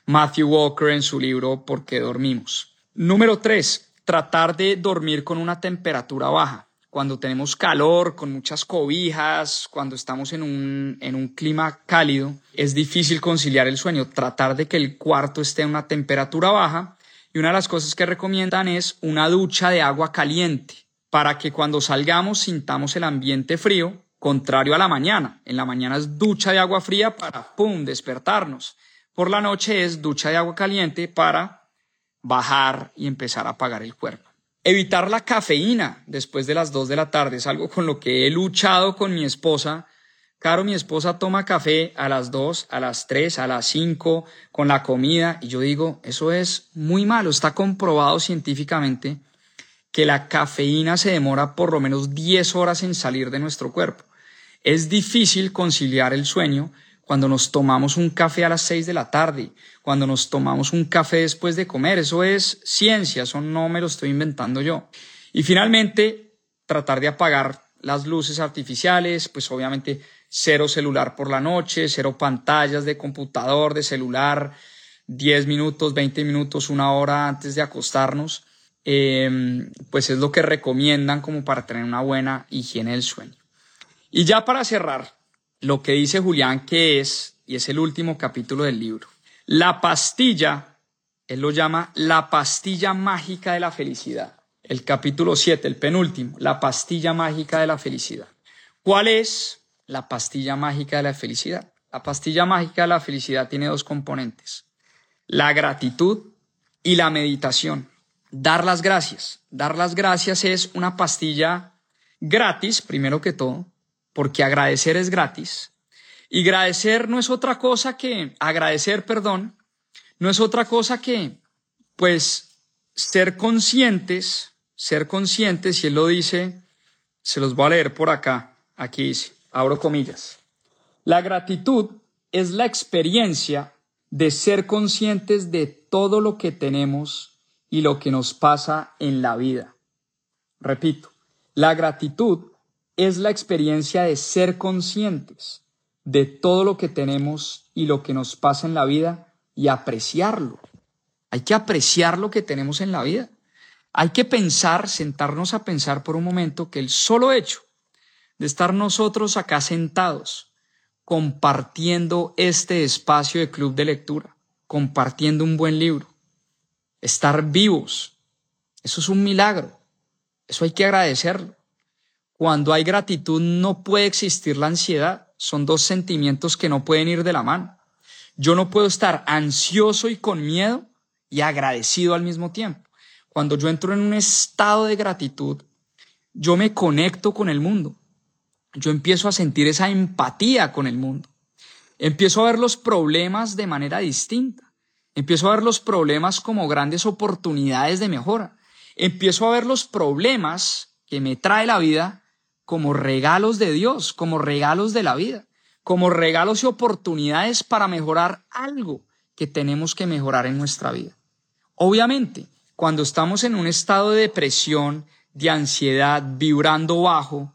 [0.04, 2.74] Matthew Walker en su libro ¿Por qué dormimos?
[2.94, 6.68] Número tres, tratar de dormir con una temperatura baja.
[6.90, 12.74] Cuando tenemos calor, con muchas cobijas, cuando estamos en un, en un clima cálido, es
[12.74, 14.08] difícil conciliar el sueño.
[14.08, 16.97] Tratar de que el cuarto esté en una temperatura baja.
[17.38, 20.74] Y una de las cosas que recomiendan es una ducha de agua caliente
[21.08, 25.40] para que cuando salgamos sintamos el ambiente frío, contrario a la mañana.
[25.44, 28.76] En la mañana es ducha de agua fría para, ¡pum!, despertarnos.
[29.12, 31.70] Por la noche es ducha de agua caliente para
[32.22, 34.28] bajar y empezar a apagar el cuerpo.
[34.64, 38.26] Evitar la cafeína después de las 2 de la tarde es algo con lo que
[38.26, 39.86] he luchado con mi esposa.
[40.38, 44.68] Caro, mi esposa toma café a las 2, a las 3, a las 5 con
[44.68, 47.30] la comida y yo digo, eso es muy malo.
[47.30, 49.16] Está comprobado científicamente
[49.90, 54.04] que la cafeína se demora por lo menos 10 horas en salir de nuestro cuerpo.
[54.62, 56.72] Es difícil conciliar el sueño
[57.02, 59.50] cuando nos tomamos un café a las seis de la tarde,
[59.82, 61.98] cuando nos tomamos un café después de comer.
[61.98, 64.88] Eso es ciencia, eso no me lo estoy inventando yo.
[65.32, 66.36] Y finalmente,
[66.66, 72.84] tratar de apagar las luces artificiales, pues obviamente cero celular por la noche, cero pantallas
[72.84, 74.52] de computador, de celular,
[75.06, 78.44] 10 minutos, 20 minutos, una hora antes de acostarnos,
[78.84, 83.34] em, pues es lo que recomiendan como para tener una buena higiene del sueño.
[84.10, 85.18] Y ya para cerrar,
[85.60, 89.08] lo que dice Julián que es, y es el último capítulo del libro.
[89.46, 90.76] La pastilla,
[91.26, 94.36] él lo llama la pastilla mágica de la felicidad.
[94.62, 98.28] El capítulo 7, el penúltimo, la pastilla mágica de la felicidad.
[98.82, 101.72] ¿Cuál es la pastilla mágica de la felicidad?
[101.90, 104.66] La pastilla mágica de la felicidad tiene dos componentes,
[105.26, 106.34] la gratitud
[106.84, 107.88] y la meditación.
[108.30, 109.40] Dar las gracias.
[109.50, 111.72] Dar las gracias es una pastilla
[112.20, 113.66] gratis, primero que todo,
[114.12, 115.72] porque agradecer es gratis.
[116.28, 119.56] Y agradecer no es otra cosa que, agradecer, perdón,
[120.18, 121.38] no es otra cosa que,
[121.96, 122.60] pues,
[122.94, 126.60] ser conscientes, ser conscientes, y él lo dice,
[127.22, 130.38] se los voy a leer por acá, aquí dice, abro comillas.
[131.04, 131.90] La gratitud
[132.30, 133.72] es la experiencia
[134.10, 139.36] de ser conscientes de todo lo que tenemos y lo que nos pasa en la
[139.36, 139.74] vida.
[140.60, 141.10] Repito,
[141.54, 142.52] la gratitud
[142.96, 145.62] es la experiencia de ser conscientes
[146.04, 150.60] de todo lo que tenemos y lo que nos pasa en la vida y apreciarlo.
[151.30, 153.28] Hay que apreciar lo que tenemos en la vida.
[153.92, 157.62] Hay que pensar, sentarnos a pensar por un momento que el solo hecho
[158.38, 160.52] de estar nosotros acá sentados,
[161.04, 164.36] compartiendo este espacio de club de lectura,
[164.66, 166.06] compartiendo un buen libro,
[167.00, 168.18] estar vivos,
[168.82, 169.78] eso es un milagro.
[170.46, 171.54] Eso hay que agradecerlo.
[172.32, 175.28] Cuando hay gratitud no puede existir la ansiedad.
[175.36, 177.76] Son dos sentimientos que no pueden ir de la mano.
[178.36, 180.86] Yo no puedo estar ansioso y con miedo
[181.28, 182.88] y agradecido al mismo tiempo.
[183.28, 185.62] Cuando yo entro en un estado de gratitud,
[186.32, 187.94] yo me conecto con el mundo.
[188.74, 191.28] Yo empiezo a sentir esa empatía con el mundo.
[191.98, 194.72] Empiezo a ver los problemas de manera distinta.
[195.14, 198.56] Empiezo a ver los problemas como grandes oportunidades de mejora.
[198.94, 202.22] Empiezo a ver los problemas que me trae la vida
[202.64, 205.46] como regalos de Dios, como regalos de la vida,
[205.82, 209.00] como regalos y oportunidades para mejorar algo
[209.34, 211.16] que tenemos que mejorar en nuestra vida.
[211.74, 212.46] Obviamente,
[212.76, 217.54] cuando estamos en un estado de depresión, de ansiedad, vibrando bajo,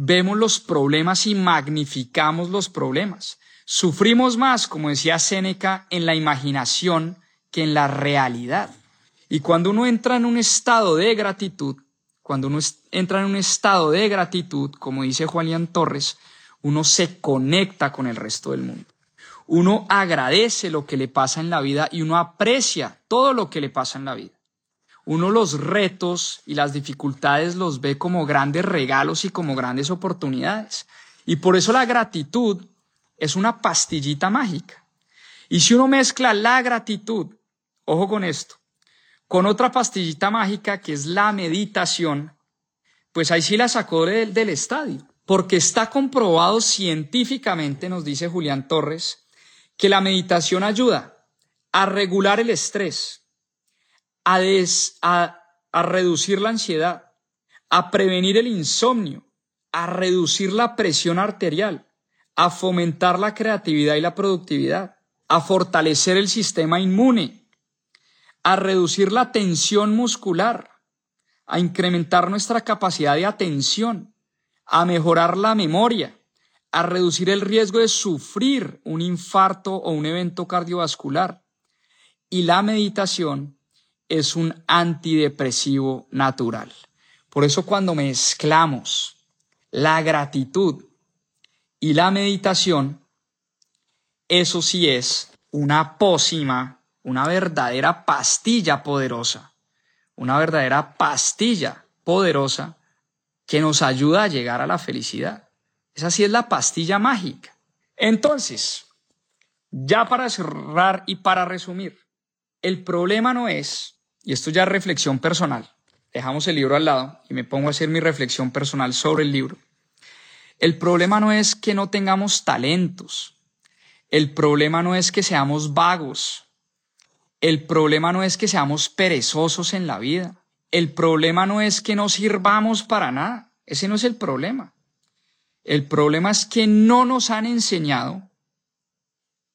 [0.00, 3.40] vemos los problemas y magnificamos los problemas.
[3.64, 7.16] Sufrimos más, como decía Séneca, en la imaginación
[7.50, 8.70] que en la realidad.
[9.28, 11.76] Y cuando uno entra en un estado de gratitud,
[12.22, 12.60] cuando uno
[12.92, 16.16] entra en un estado de gratitud, como dice Julián Torres,
[16.62, 18.84] uno se conecta con el resto del mundo.
[19.48, 23.60] Uno agradece lo que le pasa en la vida y uno aprecia todo lo que
[23.60, 24.37] le pasa en la vida.
[25.10, 30.86] Uno los retos y las dificultades los ve como grandes regalos y como grandes oportunidades.
[31.24, 32.66] Y por eso la gratitud
[33.16, 34.84] es una pastillita mágica.
[35.48, 37.34] Y si uno mezcla la gratitud,
[37.86, 38.56] ojo con esto,
[39.26, 42.36] con otra pastillita mágica que es la meditación,
[43.10, 48.68] pues ahí sí la sacó del, del estadio, porque está comprobado científicamente, nos dice Julián
[48.68, 49.26] Torres,
[49.78, 51.24] que la meditación ayuda
[51.72, 53.22] a regular el estrés,
[54.28, 54.40] a,
[55.02, 57.12] a, a reducir la ansiedad,
[57.70, 59.24] a prevenir el insomnio,
[59.72, 61.86] a reducir la presión arterial,
[62.36, 64.96] a fomentar la creatividad y la productividad,
[65.28, 67.48] a fortalecer el sistema inmune,
[68.42, 70.72] a reducir la tensión muscular,
[71.46, 74.14] a incrementar nuestra capacidad de atención,
[74.66, 76.18] a mejorar la memoria,
[76.70, 81.42] a reducir el riesgo de sufrir un infarto o un evento cardiovascular.
[82.28, 83.57] Y la meditación
[84.08, 86.72] es un antidepresivo natural.
[87.28, 89.16] Por eso cuando mezclamos
[89.70, 90.84] la gratitud
[91.78, 93.00] y la meditación,
[94.28, 99.54] eso sí es una pócima, una verdadera pastilla poderosa,
[100.14, 102.76] una verdadera pastilla poderosa
[103.46, 105.48] que nos ayuda a llegar a la felicidad.
[105.94, 107.56] Esa sí es la pastilla mágica.
[107.96, 108.86] Entonces,
[109.70, 111.98] ya para cerrar y para resumir,
[112.62, 113.97] el problema no es,
[114.28, 115.74] y esto ya es reflexión personal,
[116.12, 119.32] dejamos el libro al lado y me pongo a hacer mi reflexión personal sobre el
[119.32, 119.56] libro.
[120.58, 123.38] El problema no es que no tengamos talentos,
[124.10, 126.44] el problema no es que seamos vagos.
[127.40, 130.44] El problema no es que seamos perezosos en la vida.
[130.70, 133.54] El problema no es que no sirvamos para nada.
[133.64, 134.74] Ese no es el problema.
[135.64, 138.28] El problema es que no nos han enseñado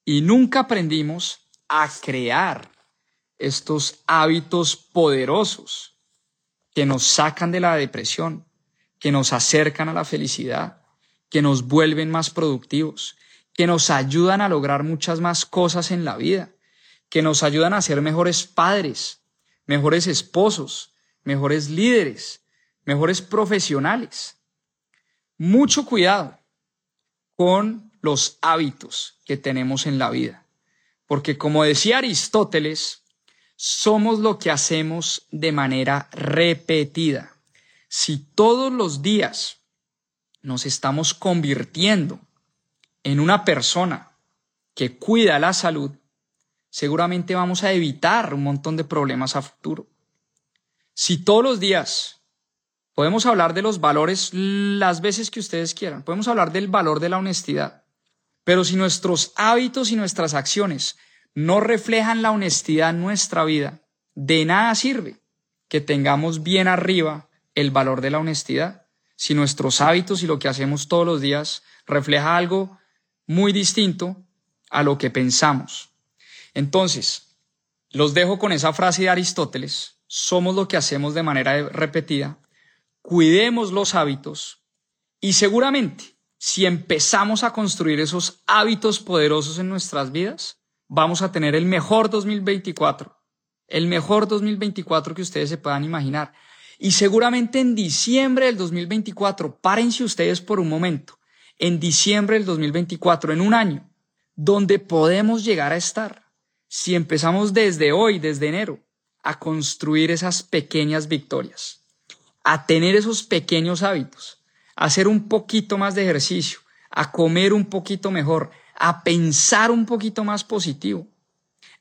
[0.04, 2.73] y nunca aprendimos a crear
[3.46, 5.98] estos hábitos poderosos
[6.74, 8.46] que nos sacan de la depresión,
[9.00, 10.82] que nos acercan a la felicidad,
[11.30, 13.18] que nos vuelven más productivos,
[13.54, 16.52] que nos ayudan a lograr muchas más cosas en la vida,
[17.10, 19.22] que nos ayudan a ser mejores padres,
[19.66, 22.44] mejores esposos, mejores líderes,
[22.86, 24.38] mejores profesionales.
[25.38, 26.40] Mucho cuidado
[27.36, 30.46] con los hábitos que tenemos en la vida,
[31.06, 33.03] porque como decía Aristóteles,
[33.56, 37.36] somos lo que hacemos de manera repetida.
[37.88, 39.60] Si todos los días
[40.42, 42.20] nos estamos convirtiendo
[43.04, 44.18] en una persona
[44.74, 45.92] que cuida la salud,
[46.70, 49.88] seguramente vamos a evitar un montón de problemas a futuro.
[50.94, 52.22] Si todos los días
[52.94, 57.10] podemos hablar de los valores las veces que ustedes quieran, podemos hablar del valor de
[57.10, 57.84] la honestidad,
[58.44, 60.98] pero si nuestros hábitos y nuestras acciones
[61.36, 63.82] no reflejan la honestidad en nuestra vida,
[64.16, 65.18] de nada sirve
[65.68, 68.86] que tengamos bien arriba el valor de la honestidad.
[69.16, 72.78] Si nuestros hábitos y lo que hacemos todos los días refleja algo
[73.26, 74.18] muy distinto
[74.70, 75.90] a lo que pensamos.
[76.54, 77.36] Entonces,
[77.90, 82.38] los dejo con esa frase de Aristóteles, somos lo que hacemos de manera repetida,
[83.02, 84.64] cuidemos los hábitos
[85.20, 90.63] y seguramente si empezamos a construir esos hábitos poderosos en nuestras vidas,
[90.96, 93.18] vamos a tener el mejor 2024,
[93.68, 96.34] el mejor 2024 que ustedes se puedan imaginar.
[96.78, 101.18] Y seguramente en diciembre del 2024, párense ustedes por un momento
[101.58, 103.90] en diciembre del 2024, en un año,
[104.36, 106.28] donde podemos llegar a estar
[106.68, 108.80] si empezamos desde hoy, desde enero,
[109.24, 111.86] a construir esas pequeñas victorias,
[112.44, 114.44] a tener esos pequeños hábitos,
[114.76, 116.60] a hacer un poquito más de ejercicio,
[116.92, 118.52] a comer un poquito mejor,
[118.86, 121.08] a pensar un poquito más positivo,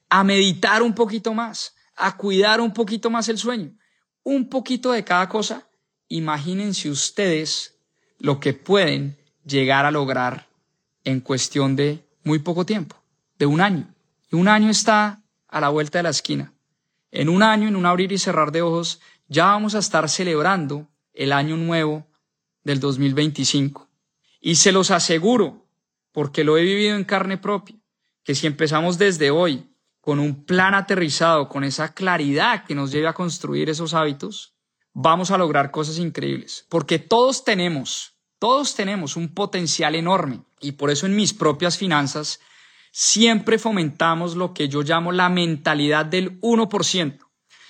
[0.09, 3.73] a meditar un poquito más, a cuidar un poquito más el sueño,
[4.23, 5.67] un poquito de cada cosa,
[6.07, 7.75] imagínense ustedes
[8.21, 10.47] lo que pueden llegar a lograr
[11.03, 12.95] en cuestión de muy poco tiempo,
[13.37, 13.93] de un año.
[14.31, 16.53] Y un año está a la vuelta de la esquina.
[17.11, 20.89] En un año, en un abrir y cerrar de ojos, ya vamos a estar celebrando
[21.15, 22.07] el año nuevo
[22.63, 23.89] del 2025.
[24.41, 25.62] Y se los aseguro,
[26.13, 27.77] porque lo he vivido en carne propia,
[28.25, 29.69] que si empezamos desde hoy
[30.01, 34.55] con un plan aterrizado, con esa claridad que nos lleve a construir esos hábitos,
[34.93, 36.67] vamos a lograr cosas increíbles.
[36.69, 42.41] Porque todos tenemos todos tenemos un potencial enorme y por eso en mis propias finanzas
[42.91, 47.21] siempre fomentamos lo que yo llamo la mentalidad del 1%.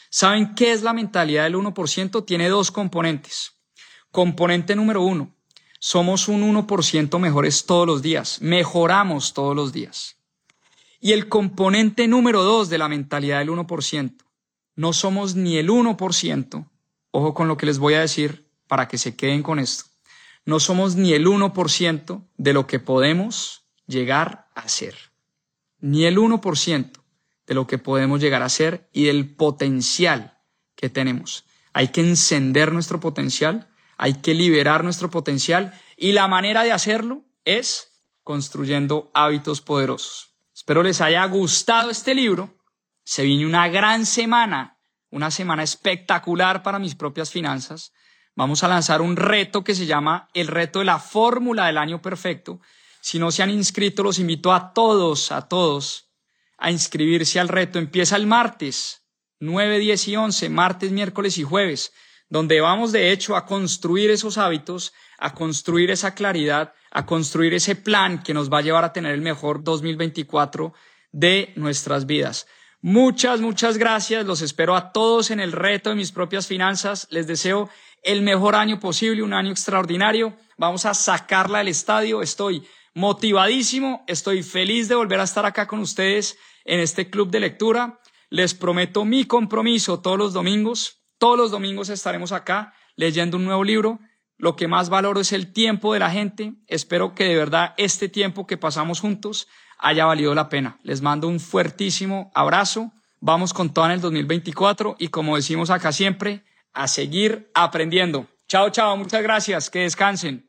[0.09, 2.24] ¿Saben qué es la mentalidad del 1%?
[2.24, 3.53] Tiene dos componentes.
[4.11, 5.36] Componente número uno,
[5.85, 10.16] somos un 1% mejores todos los días, mejoramos todos los días.
[11.01, 14.14] Y el componente número dos de la mentalidad del 1%,
[14.76, 16.70] no somos ni el 1%,
[17.11, 19.87] ojo con lo que les voy a decir para que se queden con esto,
[20.45, 24.95] no somos ni el 1% de lo que podemos llegar a ser.
[25.80, 26.93] Ni el 1%
[27.45, 30.39] de lo que podemos llegar a ser y del potencial
[30.76, 31.45] que tenemos.
[31.72, 33.72] Hay que encender nuestro potencial,
[34.03, 40.35] hay que liberar nuestro potencial y la manera de hacerlo es construyendo hábitos poderosos.
[40.53, 42.53] Espero les haya gustado este libro.
[43.05, 44.77] Se viene una gran semana,
[45.11, 47.93] una semana espectacular para mis propias finanzas
[48.35, 52.03] vamos a lanzar un reto que se llama el reto de la fórmula del año
[52.03, 52.61] perfecto.
[53.01, 56.11] Si no se han inscrito, los invito a todos, a todos,
[56.59, 57.79] a inscribirse al reto.
[57.79, 59.07] Empieza el martes,
[59.39, 61.93] 9, 10 y 11, martes, miércoles y jueves,
[62.33, 67.76] donde vamos de hecho a construir esos hábitos, a construir esa claridad, a construir ese
[67.76, 70.72] plan que nos va a llevar a tener el mejor 2024
[71.12, 72.47] de nuestras vidas.
[72.80, 74.24] Muchas, muchas gracias.
[74.24, 77.07] Los espero a todos en el reto de mis propias finanzas.
[77.11, 77.68] Les deseo
[78.03, 80.35] el mejor año posible, un año extraordinario.
[80.57, 82.22] Vamos a sacarla del estadio.
[82.22, 84.05] Estoy motivadísimo.
[84.07, 88.01] Estoy feliz de volver a estar acá con ustedes en este club de lectura.
[88.30, 91.02] Les prometo mi compromiso todos los domingos.
[91.23, 94.01] Todos los domingos estaremos acá leyendo un nuevo libro.
[94.39, 96.55] Lo que más valoro es el tiempo de la gente.
[96.66, 99.47] Espero que de verdad este tiempo que pasamos juntos
[99.79, 100.81] haya valido la pena.
[100.83, 102.91] Les mando un fuertísimo abrazo.
[103.20, 106.43] Vamos con todo en el 2024 y como decimos acá siempre,
[106.73, 108.27] a seguir aprendiendo.
[108.49, 110.49] Chao, chao, muchas gracias, que descansen.